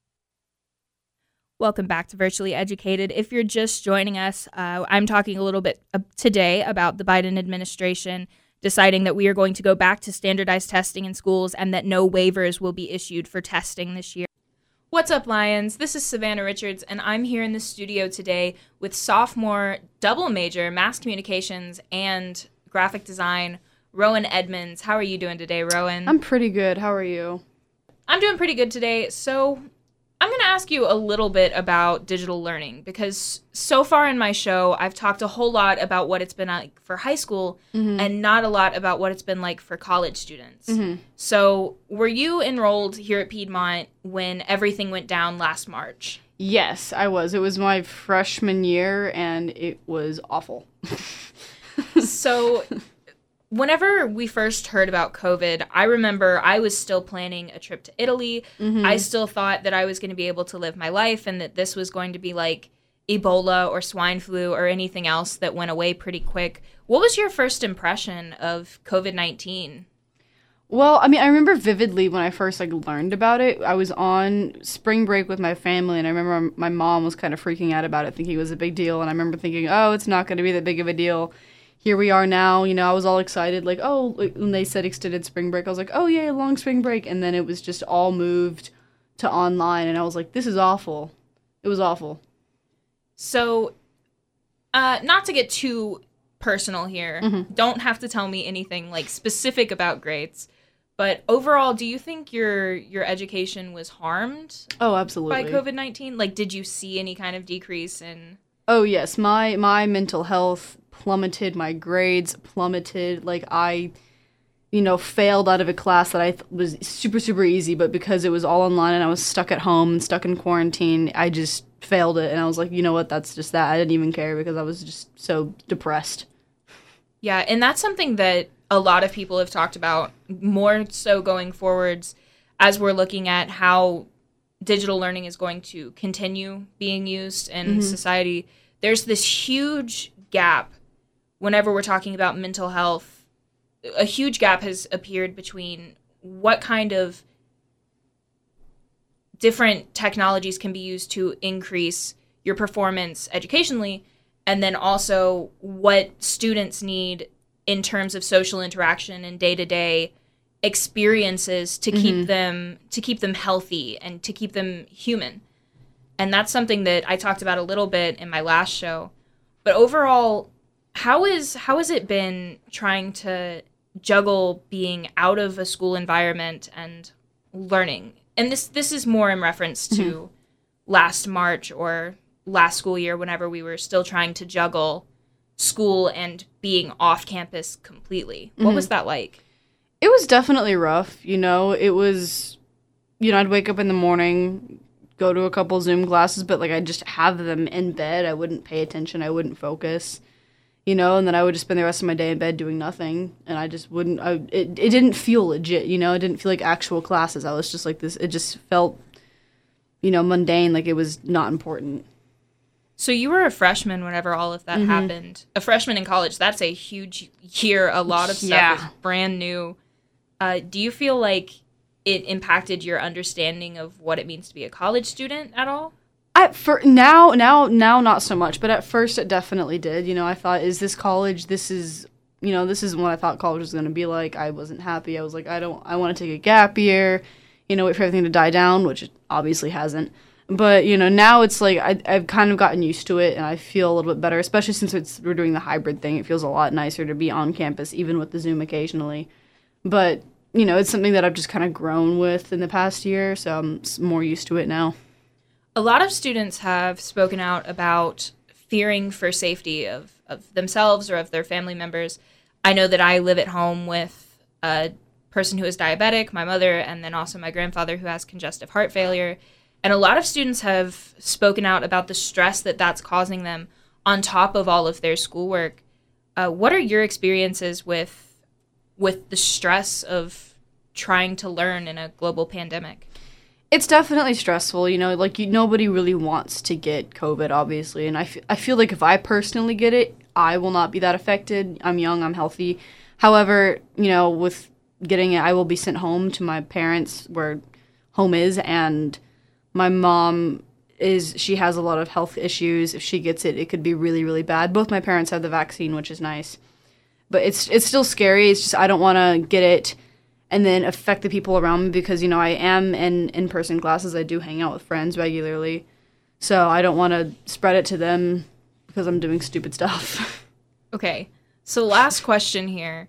Welcome 1.57 1.87
back 1.87 2.07
to 2.09 2.17
Virtually 2.17 2.53
Educated. 2.53 3.11
If 3.15 3.31
you're 3.31 3.41
just 3.41 3.83
joining 3.83 4.15
us, 4.15 4.47
uh, 4.53 4.85
I'm 4.89 5.07
talking 5.07 5.39
a 5.39 5.43
little 5.43 5.61
bit 5.61 5.81
uh, 5.91 5.99
today 6.17 6.61
about 6.61 6.99
the 6.99 7.03
Biden 7.03 7.39
administration 7.39 8.27
deciding 8.63 9.03
that 9.03 9.15
we 9.15 9.27
are 9.27 9.33
going 9.35 9.53
to 9.53 9.61
go 9.61 9.75
back 9.75 9.99
to 9.99 10.11
standardized 10.11 10.69
testing 10.69 11.05
in 11.05 11.13
schools 11.13 11.53
and 11.53 11.71
that 11.73 11.85
no 11.85 12.09
waivers 12.09 12.59
will 12.59 12.73
be 12.73 12.89
issued 12.89 13.27
for 13.27 13.41
testing 13.41 13.93
this 13.93 14.15
year. 14.15 14.25
What's 14.89 15.11
up, 15.11 15.27
Lions? 15.27 15.77
This 15.77 15.95
is 15.95 16.05
Savannah 16.05 16.43
Richards, 16.43 16.83
and 16.83 17.01
I'm 17.01 17.25
here 17.25 17.43
in 17.43 17.51
the 17.51 17.59
studio 17.59 18.07
today 18.07 18.55
with 18.79 18.95
sophomore 18.95 19.79
double 19.99 20.29
major 20.29 20.71
mass 20.71 20.97
communications 20.97 21.81
and 21.91 22.47
graphic 22.69 23.03
design, 23.03 23.59
Rowan 23.91 24.25
Edmonds. 24.25 24.81
How 24.81 24.95
are 24.95 25.03
you 25.03 25.17
doing 25.17 25.37
today, 25.37 25.63
Rowan? 25.63 26.07
I'm 26.07 26.19
pretty 26.19 26.49
good. 26.49 26.77
How 26.77 26.93
are 26.93 27.03
you? 27.03 27.41
I'm 28.07 28.19
doing 28.19 28.37
pretty 28.37 28.53
good 28.53 28.71
today. 28.71 29.09
So, 29.09 29.61
I'm 30.23 30.29
going 30.29 30.39
to 30.39 30.47
ask 30.47 30.71
you 30.71 30.89
a 30.89 30.95
little 30.95 31.29
bit 31.29 31.51
about 31.53 32.05
digital 32.05 32.41
learning 32.41 32.83
because 32.83 33.41
so 33.51 33.83
far 33.83 34.07
in 34.07 34.17
my 34.17 34.31
show, 34.31 34.73
I've 34.79 34.93
talked 34.93 35.21
a 35.21 35.27
whole 35.27 35.51
lot 35.51 35.81
about 35.81 36.07
what 36.07 36.21
it's 36.21 36.33
been 36.33 36.47
like 36.47 36.81
for 36.81 36.95
high 36.95 37.15
school 37.15 37.59
mm-hmm. 37.73 37.99
and 37.99 38.21
not 38.21 38.45
a 38.45 38.47
lot 38.47 38.73
about 38.73 39.01
what 39.01 39.11
it's 39.11 39.21
been 39.21 39.41
like 39.41 39.59
for 39.59 39.75
college 39.75 40.15
students. 40.15 40.69
Mm-hmm. 40.69 41.01
So, 41.17 41.75
were 41.89 42.07
you 42.07 42.41
enrolled 42.41 42.95
here 42.95 43.19
at 43.19 43.27
Piedmont 43.27 43.89
when 44.03 44.43
everything 44.47 44.91
went 44.91 45.07
down 45.07 45.37
last 45.37 45.67
March? 45.67 46.21
Yes, 46.37 46.93
I 46.93 47.09
was. 47.09 47.33
It 47.33 47.39
was 47.39 47.59
my 47.59 47.81
freshman 47.81 48.63
year 48.63 49.11
and 49.13 49.49
it 49.49 49.81
was 49.87 50.21
awful. 50.29 50.65
so 51.99 52.63
whenever 53.53 54.07
we 54.07 54.25
first 54.25 54.67
heard 54.67 54.89
about 54.89 55.13
covid 55.13 55.63
i 55.71 55.83
remember 55.83 56.41
i 56.43 56.57
was 56.57 56.75
still 56.75 57.01
planning 57.01 57.51
a 57.51 57.59
trip 57.59 57.83
to 57.83 57.93
italy 57.99 58.43
mm-hmm. 58.59 58.83
i 58.83 58.97
still 58.97 59.27
thought 59.27 59.61
that 59.63 59.73
i 59.73 59.85
was 59.85 59.99
going 59.99 60.09
to 60.09 60.15
be 60.15 60.27
able 60.27 60.43
to 60.43 60.57
live 60.57 60.75
my 60.75 60.89
life 60.89 61.27
and 61.27 61.39
that 61.39 61.53
this 61.53 61.75
was 61.75 61.91
going 61.91 62.13
to 62.13 62.19
be 62.19 62.33
like 62.33 62.69
ebola 63.07 63.69
or 63.69 63.79
swine 63.79 64.19
flu 64.19 64.51
or 64.51 64.65
anything 64.65 65.05
else 65.05 65.35
that 65.35 65.53
went 65.53 65.69
away 65.69 65.93
pretty 65.93 66.19
quick 66.19 66.63
what 66.87 66.99
was 66.99 67.15
your 67.15 67.29
first 67.29 67.63
impression 67.63 68.33
of 68.33 68.79
covid-19 68.85 69.85
Well, 70.69 70.97
I 71.03 71.07
mean, 71.07 71.21
I 71.21 71.27
remember 71.27 71.53
vividly 71.55 72.09
when 72.09 72.23
I 72.23 72.31
first 72.31 72.59
like 72.59 72.73
learned 72.73 73.13
about 73.13 73.41
it. 73.41 73.61
I 73.61 73.75
was 73.75 73.91
on 73.91 74.55
spring 74.63 75.05
break 75.05 75.29
with 75.29 75.37
my 75.37 75.53
family, 75.53 75.99
and 75.99 76.07
I 76.07 76.09
remember 76.09 76.51
my 76.55 76.69
mom 76.69 77.03
was 77.03 77.15
kind 77.15 77.31
of 77.31 77.43
freaking 77.43 77.71
out 77.71 77.85
about 77.85 78.05
it, 78.07 78.15
thinking 78.15 78.33
it 78.33 78.39
was 78.39 78.49
a 78.49 78.55
big 78.55 78.73
deal. 78.73 78.99
And 78.99 79.07
I 79.07 79.13
remember 79.13 79.37
thinking, 79.37 79.67
oh, 79.69 79.91
it's 79.91 80.07
not 80.07 80.25
going 80.25 80.37
to 80.37 80.43
be 80.43 80.51
that 80.53 80.63
big 80.63 80.79
of 80.79 80.87
a 80.87 80.93
deal. 80.93 81.31
Here 81.83 81.97
we 81.97 82.11
are 82.11 82.25
now. 82.25 82.63
You 82.63 82.73
know, 82.73 82.89
I 82.89 82.93
was 82.93 83.05
all 83.05 83.19
excited, 83.19 83.65
like, 83.65 83.79
oh, 83.83 84.11
when 84.11 84.51
they 84.51 84.63
said 84.63 84.85
extended 84.85 85.25
spring 85.25 85.51
break, 85.51 85.67
I 85.67 85.69
was 85.69 85.77
like, 85.77 85.91
oh 85.93 86.05
yeah, 86.07 86.31
long 86.31 86.55
spring 86.55 86.81
break. 86.81 87.05
And 87.05 87.21
then 87.21 87.35
it 87.35 87.45
was 87.45 87.61
just 87.61 87.83
all 87.83 88.11
moved 88.13 88.69
to 89.17 89.29
online, 89.29 89.87
and 89.87 89.97
I 89.97 90.03
was 90.03 90.15
like, 90.15 90.31
this 90.31 90.47
is 90.47 90.55
awful. 90.57 91.11
It 91.61 91.67
was 91.67 91.79
awful. 91.79 92.21
so 93.15 93.73
uh 94.73 94.99
not 95.03 95.25
to 95.25 95.33
get 95.33 95.49
too 95.49 96.01
personal 96.39 96.85
here 96.85 97.21
don't 97.53 97.81
have 97.81 97.99
to 97.99 98.07
tell 98.09 98.27
me 98.27 98.45
anything 98.45 98.89
like 98.91 99.07
specific 99.07 99.71
about 99.71 100.01
grades 100.01 100.47
but 100.97 101.23
overall 101.29 101.73
do 101.73 101.85
you 101.85 101.97
think 101.99 102.33
your 102.33 102.73
your 102.73 103.03
education 103.05 103.71
was 103.71 103.87
harmed 103.89 104.65
Oh, 104.81 104.95
absolutely. 104.95 105.43
by 105.43 105.49
COVID-19? 105.49 106.17
Like 106.17 106.33
did 106.35 106.51
you 106.53 106.63
see 106.63 106.99
any 106.99 107.15
kind 107.15 107.35
of 107.35 107.45
decrease 107.45 108.01
in 108.01 108.39
Oh 108.67 108.83
yes, 108.83 109.17
my 109.17 109.55
my 109.57 109.85
mental 109.85 110.23
health 110.23 110.77
plummeted, 111.03 111.55
my 111.55 111.73
grades 111.73 112.35
plummeted. 112.37 113.25
Like 113.25 113.43
I 113.51 113.91
you 114.71 114.81
know, 114.81 114.97
failed 114.97 115.47
out 115.47 115.61
of 115.61 115.69
a 115.69 115.73
class 115.73 116.13
that 116.13 116.21
I 116.21 116.31
th- 116.31 116.49
was 116.49 116.75
super 116.81 117.19
super 117.19 117.43
easy, 117.43 117.75
but 117.75 117.91
because 117.91 118.25
it 118.25 118.29
was 118.29 118.43
all 118.43 118.63
online 118.63 118.95
and 118.95 119.03
I 119.03 119.07
was 119.07 119.23
stuck 119.23 119.51
at 119.51 119.59
home 119.59 119.91
and 119.91 120.03
stuck 120.03 120.25
in 120.25 120.35
quarantine, 120.35 121.11
I 121.13 121.29
just 121.29 121.63
failed 121.81 122.17
it 122.17 122.31
and 122.31 122.41
I 122.41 122.47
was 122.47 122.57
like, 122.57 122.71
"You 122.71 122.81
know 122.81 122.91
what? 122.91 123.07
That's 123.07 123.35
just 123.35 123.51
that." 123.51 123.71
I 123.71 123.77
didn't 123.77 123.91
even 123.91 124.11
care 124.11 124.35
because 124.35 124.57
I 124.57 124.63
was 124.63 124.83
just 124.83 125.09
so 125.19 125.53
depressed. 125.67 126.25
Yeah, 127.21 127.45
and 127.47 127.61
that's 127.61 127.81
something 127.81 128.15
that 128.15 128.49
a 128.71 128.79
lot 128.79 129.03
of 129.03 129.11
people 129.11 129.37
have 129.37 129.51
talked 129.51 129.75
about 129.75 130.11
more 130.27 130.87
so 130.89 131.21
going 131.21 131.51
forwards 131.51 132.15
as 132.59 132.79
we're 132.79 132.93
looking 132.93 133.27
at 133.27 133.51
how 133.51 134.07
digital 134.63 134.97
learning 134.97 135.25
is 135.25 135.37
going 135.37 135.61
to 135.61 135.91
continue 135.91 136.65
being 136.79 137.05
used 137.05 137.47
in 137.49 137.67
mm-hmm. 137.67 137.81
society. 137.81 138.47
There's 138.81 139.05
this 139.05 139.23
huge 139.23 140.11
gap 140.31 140.72
whenever 141.43 141.73
we're 141.73 141.81
talking 141.81 142.15
about 142.15 142.37
mental 142.37 142.69
health. 142.69 143.25
A 143.97 144.05
huge 144.05 144.39
gap 144.39 144.61
has 144.61 144.87
appeared 144.93 145.35
between 145.35 145.97
what 146.21 146.61
kind 146.61 146.93
of 146.93 147.21
different 149.39 149.93
technologies 149.93 150.57
can 150.57 150.71
be 150.71 150.79
used 150.79 151.11
to 151.11 151.35
increase 151.41 152.15
your 152.45 152.55
performance 152.55 153.27
educationally, 153.33 154.05
and 154.47 154.63
then 154.63 154.73
also 154.73 155.49
what 155.59 156.11
students 156.23 156.81
need 156.81 157.27
in 157.67 157.81
terms 157.81 158.15
of 158.15 158.23
social 158.23 158.61
interaction 158.61 159.25
and 159.25 159.37
day 159.37 159.53
to 159.53 159.65
day 159.65 160.13
experiences 160.61 161.77
to 161.77 161.91
keep 161.91 162.15
mm-hmm. 162.15 162.25
them 162.25 162.79
to 162.89 163.01
keep 163.01 163.19
them 163.19 163.33
healthy 163.33 163.97
and 163.97 164.23
to 164.23 164.31
keep 164.31 164.53
them 164.53 164.85
human. 164.85 165.41
And 166.17 166.33
that's 166.33 166.53
something 166.53 166.85
that 166.85 167.03
I 167.05 167.17
talked 167.17 167.41
about 167.41 167.57
a 167.57 167.63
little 167.63 167.87
bit 167.87 168.17
in 168.17 168.29
my 168.29 168.39
last 168.39 168.69
show. 168.71 169.11
But 169.65 169.75
overall, 169.75 170.52
how 170.95 171.25
is 171.25 171.55
how 171.55 171.77
has 171.77 171.89
it 171.89 172.07
been 172.07 172.59
trying 172.71 173.13
to 173.13 173.61
juggle 174.01 174.63
being 174.69 175.09
out 175.17 175.39
of 175.39 175.59
a 175.59 175.65
school 175.65 175.95
environment 175.95 176.69
and 176.75 177.11
learning? 177.53 178.13
And 178.37 178.51
this 178.51 178.67
this 178.67 178.91
is 178.91 179.05
more 179.05 179.29
in 179.29 179.41
reference 179.41 179.87
to 179.89 180.03
mm-hmm. 180.03 180.91
last 180.91 181.27
March 181.27 181.71
or 181.71 182.15
last 182.45 182.77
school 182.77 182.97
year 182.97 183.15
whenever 183.15 183.49
we 183.49 183.63
were 183.63 183.77
still 183.77 184.03
trying 184.03 184.33
to 184.35 184.45
juggle 184.45 185.05
school 185.55 186.07
and 186.09 186.45
being 186.61 186.91
off 186.99 187.25
campus 187.25 187.77
completely. 187.77 188.51
What 188.55 188.73
was 188.73 188.85
mm-hmm. 188.85 188.91
that 188.91 189.05
like? 189.05 189.43
It 190.01 190.09
was 190.09 190.27
definitely 190.27 190.75
rough, 190.75 191.23
you 191.25 191.37
know. 191.37 191.71
It 191.71 191.91
was, 191.91 192.57
you 193.19 193.31
know, 193.31 193.37
I'd 193.37 193.47
wake 193.47 193.69
up 193.69 193.79
in 193.79 193.87
the 193.87 193.93
morning, 193.93 194.79
go 195.17 195.31
to 195.31 195.43
a 195.43 195.49
couple 195.49 195.79
Zoom 195.79 196.05
classes, 196.05 196.43
but 196.43 196.59
like 196.59 196.71
I'd 196.71 196.85
just 196.85 197.07
have 197.07 197.37
them 197.37 197.67
in 197.67 197.93
bed. 197.93 198.25
I 198.25 198.33
wouldn't 198.33 198.65
pay 198.65 198.81
attention. 198.81 199.21
I 199.21 199.29
wouldn't 199.29 199.57
focus, 199.57 200.19
you 200.85 200.95
know, 200.95 201.17
and 201.17 201.25
then 201.27 201.35
I 201.35 201.43
would 201.43 201.53
just 201.53 201.65
spend 201.65 201.79
the 201.79 201.83
rest 201.83 202.01
of 202.01 202.07
my 202.07 202.13
day 202.13 202.31
in 202.31 202.37
bed 202.39 202.57
doing 202.57 202.77
nothing. 202.77 203.35
And 203.47 203.57
I 203.57 203.67
just 203.67 203.89
wouldn't, 203.91 204.19
I, 204.19 204.33
it, 204.51 204.77
it 204.77 204.89
didn't 204.89 205.13
feel 205.13 205.47
legit, 205.47 205.85
you 205.85 205.97
know, 205.97 206.13
it 206.13 206.19
didn't 206.19 206.37
feel 206.37 206.51
like 206.51 206.61
actual 206.61 207.01
classes. 207.01 207.45
I 207.45 207.53
was 207.53 207.71
just 207.71 207.85
like 207.85 207.99
this, 207.99 208.15
it 208.17 208.27
just 208.27 208.57
felt, 208.69 208.99
you 210.01 210.11
know, 210.11 210.21
mundane, 210.23 210.73
like 210.73 210.85
it 210.85 210.93
was 210.93 211.23
not 211.23 211.47
important. 211.47 212.05
So 212.95 213.11
you 213.11 213.29
were 213.29 213.43
a 213.45 213.51
freshman 213.51 214.03
whenever 214.03 214.33
all 214.33 214.53
of 214.53 214.65
that 214.65 214.79
happened. 214.81 215.45
A 215.55 215.61
freshman 215.61 215.97
in 215.97 216.05
college, 216.05 216.37
that's 216.37 216.61
a 216.61 216.71
huge 216.73 217.29
year. 217.41 217.89
A 217.89 218.01
lot 218.01 218.29
of 218.29 218.35
stuff 218.37 218.49
Yeah. 218.49 218.75
is 218.75 218.93
brand 219.01 219.39
new. 219.39 219.75
Uh, 220.39 220.59
do 220.59 220.79
you 220.79 220.91
feel 220.91 221.17
like 221.17 221.49
it 222.05 222.23
impacted 222.25 222.83
your 222.83 223.01
understanding 223.01 223.77
of 223.77 223.99
what 224.01 224.19
it 224.19 224.27
means 224.27 224.49
to 224.49 224.53
be 224.53 224.63
a 224.65 224.69
college 224.69 225.05
student 225.05 225.51
at 225.55 225.67
all? 225.67 225.93
At 226.35 226.55
for 226.55 226.81
now, 226.83 227.31
now, 227.31 227.67
now, 227.67 228.01
not 228.01 228.23
so 228.23 228.35
much. 228.35 228.59
But 228.59 228.69
at 228.69 228.83
first, 228.83 229.17
it 229.17 229.27
definitely 229.27 229.77
did. 229.77 230.07
You 230.07 230.15
know, 230.15 230.25
I 230.25 230.33
thought, 230.33 230.61
is 230.61 230.79
this 230.79 230.95
college? 230.95 231.47
This 231.47 231.69
is, 231.69 232.07
you 232.41 232.51
know, 232.51 232.65
this 232.65 232.83
isn't 232.83 232.99
what 232.99 233.11
I 233.11 233.15
thought 233.15 233.39
college 233.39 233.61
was 233.61 233.73
going 233.73 233.85
to 233.85 233.91
be 233.91 234.05
like. 234.05 234.35
I 234.35 234.49
wasn't 234.49 234.81
happy. 234.81 235.17
I 235.17 235.23
was 235.23 235.33
like, 235.33 235.47
I 235.47 235.59
don't, 235.59 235.81
I 235.85 235.95
want 235.95 236.17
to 236.17 236.23
take 236.23 236.33
a 236.33 236.39
gap 236.39 236.77
year. 236.77 237.21
You 237.69 237.75
know, 237.75 237.85
wait 237.85 237.95
for 237.95 238.03
everything 238.03 238.23
to 238.23 238.29
die 238.29 238.49
down, 238.49 238.85
which 238.85 239.09
obviously 239.29 239.69
hasn't. 239.69 240.11
But 240.47 240.85
you 240.85 240.97
know, 240.97 241.09
now 241.09 241.41
it's 241.41 241.61
like 241.61 241.77
I, 241.79 242.01
I've 242.05 242.27
kind 242.27 242.51
of 242.51 242.57
gotten 242.57 242.83
used 242.83 243.07
to 243.07 243.19
it, 243.19 243.37
and 243.37 243.45
I 243.45 243.55
feel 243.55 243.91
a 243.91 243.95
little 243.95 244.13
bit 244.13 244.21
better, 244.21 244.39
especially 244.39 244.73
since 244.73 244.93
it's 244.93 245.19
we're 245.21 245.33
doing 245.33 245.53
the 245.53 245.59
hybrid 245.59 246.01
thing. 246.01 246.17
It 246.17 246.25
feels 246.25 246.43
a 246.43 246.49
lot 246.49 246.73
nicer 246.73 247.05
to 247.05 247.15
be 247.15 247.31
on 247.31 247.53
campus, 247.53 247.93
even 247.93 248.19
with 248.19 248.31
the 248.31 248.39
Zoom 248.39 248.61
occasionally. 248.61 249.29
But 249.85 250.21
you 250.53 250.65
know, 250.65 250.77
it's 250.77 250.89
something 250.89 251.13
that 251.13 251.23
I've 251.23 251.33
just 251.33 251.49
kind 251.49 251.63
of 251.63 251.73
grown 251.73 252.19
with 252.19 252.51
in 252.51 252.59
the 252.59 252.67
past 252.67 253.05
year, 253.05 253.35
so 253.35 253.57
I'm 253.57 253.81
more 253.99 254.23
used 254.23 254.47
to 254.47 254.57
it 254.57 254.67
now. 254.67 254.95
A 255.75 255.81
lot 255.81 256.03
of 256.03 256.11
students 256.11 256.59
have 256.59 257.01
spoken 257.01 257.39
out 257.39 257.67
about 257.67 258.31
fearing 258.53 259.09
for 259.09 259.31
safety 259.31 259.87
of, 259.87 260.11
of 260.27 260.53
themselves 260.53 261.09
or 261.09 261.15
of 261.15 261.31
their 261.31 261.43
family 261.43 261.73
members. 261.73 262.19
I 262.63 262.73
know 262.73 262.87
that 262.87 263.01
I 263.01 263.17
live 263.17 263.39
at 263.39 263.47
home 263.47 263.87
with 263.87 264.43
a 264.61 264.91
person 265.31 265.57
who 265.57 265.65
is 265.65 265.75
diabetic, 265.75 266.31
my 266.31 266.45
mother, 266.45 266.73
and 266.77 267.03
then 267.03 267.15
also 267.15 267.39
my 267.39 267.49
grandfather 267.49 267.97
who 267.97 268.05
has 268.05 268.23
congestive 268.23 268.69
heart 268.69 268.91
failure. 268.91 269.39
And 269.83 269.91
a 269.91 269.97
lot 269.97 270.19
of 270.19 270.27
students 270.27 270.61
have 270.61 271.15
spoken 271.17 271.65
out 271.65 271.83
about 271.83 272.07
the 272.07 272.13
stress 272.13 272.61
that 272.61 272.77
that's 272.77 273.01
causing 273.01 273.41
them 273.41 273.67
on 274.05 274.21
top 274.21 274.55
of 274.55 274.69
all 274.69 274.85
of 274.85 275.01
their 275.01 275.15
schoolwork. 275.15 275.81
Uh, 276.37 276.49
what 276.49 276.71
are 276.71 276.79
your 276.79 277.01
experiences 277.01 277.85
with 277.85 278.45
with 278.95 279.29
the 279.31 279.35
stress 279.35 280.03
of 280.03 280.53
trying 280.93 281.35
to 281.35 281.49
learn 281.49 281.87
in 281.87 281.97
a 281.97 282.09
global 282.09 282.45
pandemic? 282.45 283.07
It's 283.73 283.87
definitely 283.87 284.35
stressful, 284.35 284.87
you 284.87 284.99
know, 284.99 285.15
like 285.15 285.39
you, 285.39 285.47
nobody 285.47 285.87
really 285.87 286.13
wants 286.13 286.61
to 286.61 286.75
get 286.75 287.09
COVID, 287.15 287.49
obviously. 287.49 288.05
And 288.05 288.15
I, 288.15 288.21
f- 288.21 288.37
I 288.47 288.55
feel 288.55 288.77
like 288.77 288.91
if 288.91 289.01
I 289.01 289.17
personally 289.17 289.73
get 289.73 289.95
it, 289.95 290.15
I 290.35 290.59
will 290.59 290.69
not 290.69 290.91
be 290.91 290.99
that 290.99 291.15
affected. 291.15 291.81
I'm 291.83 291.97
young, 291.97 292.21
I'm 292.21 292.35
healthy. 292.35 292.77
However, 293.17 293.79
you 293.95 294.09
know, 294.09 294.29
with 294.29 294.69
getting 295.01 295.33
it, 295.33 295.39
I 295.39 295.53
will 295.53 295.65
be 295.65 295.75
sent 295.75 295.97
home 295.97 296.29
to 296.33 296.43
my 296.43 296.61
parents 296.61 297.25
where 297.29 297.61
home 298.11 298.35
is. 298.35 298.59
And 298.59 299.17
my 299.73 299.89
mom 299.89 300.61
is, 300.99 301.33
she 301.37 301.55
has 301.55 301.75
a 301.75 301.81
lot 301.81 301.97
of 301.97 302.09
health 302.09 302.37
issues. 302.37 302.93
If 302.93 303.01
she 303.01 303.19
gets 303.19 303.43
it, 303.43 303.57
it 303.57 303.69
could 303.69 303.81
be 303.81 303.95
really, 303.95 304.23
really 304.23 304.43
bad. 304.43 304.71
Both 304.71 304.91
my 304.91 304.99
parents 304.99 305.31
have 305.31 305.41
the 305.41 305.49
vaccine, 305.49 305.95
which 305.95 306.11
is 306.11 306.21
nice. 306.21 306.59
But 307.31 307.41
it's, 307.41 307.67
it's 307.69 307.87
still 307.87 308.03
scary. 308.03 308.51
It's 308.51 308.61
just, 308.61 308.75
I 308.75 308.85
don't 308.85 308.99
want 308.99 309.17
to 309.17 309.47
get 309.47 309.63
it 309.63 309.95
and 310.53 310.63
then 310.63 310.85
affect 310.85 311.23
the 311.23 311.29
people 311.29 311.57
around 311.57 311.85
me 311.85 311.89
because 311.89 312.21
you 312.21 312.29
know 312.29 312.39
I 312.39 312.49
am 312.49 312.93
in 312.93 313.29
in-person 313.29 313.79
classes. 313.79 314.13
I 314.13 314.21
do 314.21 314.39
hang 314.39 314.61
out 314.61 314.71
with 314.71 314.83
friends 314.83 315.17
regularly, 315.17 315.87
so 316.39 316.69
I 316.69 316.83
don't 316.83 316.95
want 316.95 317.11
to 317.11 317.33
spread 317.51 317.75
it 317.75 317.85
to 317.87 317.97
them 317.97 318.45
because 318.85 319.07
I'm 319.07 319.19
doing 319.19 319.41
stupid 319.41 319.73
stuff. 319.73 320.39
Okay. 320.93 321.27
So 321.63 321.83
last 321.83 322.21
question 322.21 322.67
here. 322.67 323.07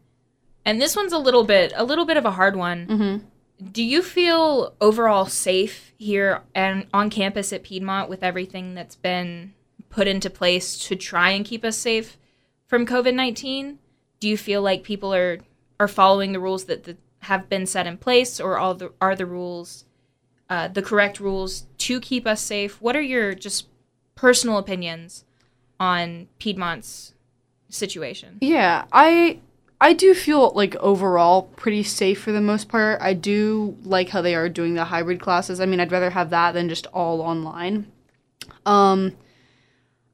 And 0.65 0.81
this 0.81 0.97
one's 0.97 1.13
a 1.13 1.19
little 1.19 1.45
bit 1.45 1.75
a 1.77 1.85
little 1.85 2.07
bit 2.07 2.17
of 2.17 2.25
a 2.25 2.31
hard 2.31 2.57
one. 2.57 2.87
Mm-hmm. 2.87 3.67
Do 3.73 3.83
you 3.83 4.01
feel 4.01 4.73
overall 4.81 5.27
safe 5.27 5.93
here 5.99 6.41
and 6.55 6.87
on 6.95 7.11
campus 7.11 7.53
at 7.53 7.63
Piedmont 7.63 8.09
with 8.09 8.23
everything 8.23 8.75
that's 8.75 8.97
been 8.97 9.53
put 9.91 10.09
into 10.09 10.31
place 10.31 10.79
to 10.89 10.97
try 10.97 11.33
and 11.33 11.45
keep 11.45 11.63
us 11.63 11.77
safe 11.77 12.17
from 12.67 12.87
COVID-19? 12.87 13.77
Do 14.19 14.31
you 14.31 14.39
feel 14.39 14.63
like 14.63 14.83
people 14.83 15.13
are 15.13 15.41
are 15.79 15.89
following 15.89 16.33
the 16.33 16.41
rules 16.41 16.65
that, 16.65 16.85
that 16.85 16.97
have 17.25 17.49
been 17.49 17.67
set 17.67 17.87
in 17.87 17.97
place 17.97 18.41
or 18.41 18.59
all 18.59 18.75
the 18.75 18.93
are 19.01 19.17
the 19.17 19.27
rules 19.27 19.85
uh, 20.51 20.69
the 20.69 20.83
correct 20.83 21.21
rules 21.21 21.67
to 21.79 22.01
keep 22.01 22.27
us 22.27 22.41
safe? 22.41 22.81
What 22.81 22.97
are 22.97 23.03
your 23.03 23.35
just 23.35 23.69
personal 24.15 24.59
opinions 24.59 25.25
on 25.81 26.29
Piedmont's 26.39 27.15
situation? 27.69 28.39
yeah, 28.41 28.85
I 28.93 29.41
I 29.81 29.93
do 29.93 30.15
feel 30.15 30.53
like 30.55 30.77
overall 30.77 31.43
pretty 31.57 31.83
safe 31.83 32.23
for 32.23 32.33
the 32.33 32.41
most 32.41 32.69
part. 32.69 33.01
I 33.03 33.13
do 33.13 33.77
like 33.83 34.09
how 34.09 34.23
they 34.23 34.35
are 34.35 34.49
doing 34.49 34.75
the 34.75 34.85
hybrid 34.85 35.21
classes. 35.21 35.61
I 35.61 35.67
mean, 35.67 35.81
I'd 35.81 35.93
rather 35.93 36.11
have 36.11 36.31
that 36.31 36.53
than 36.53 36.69
just 36.69 36.87
all 36.87 37.21
online. 37.21 37.91
Um, 38.65 39.13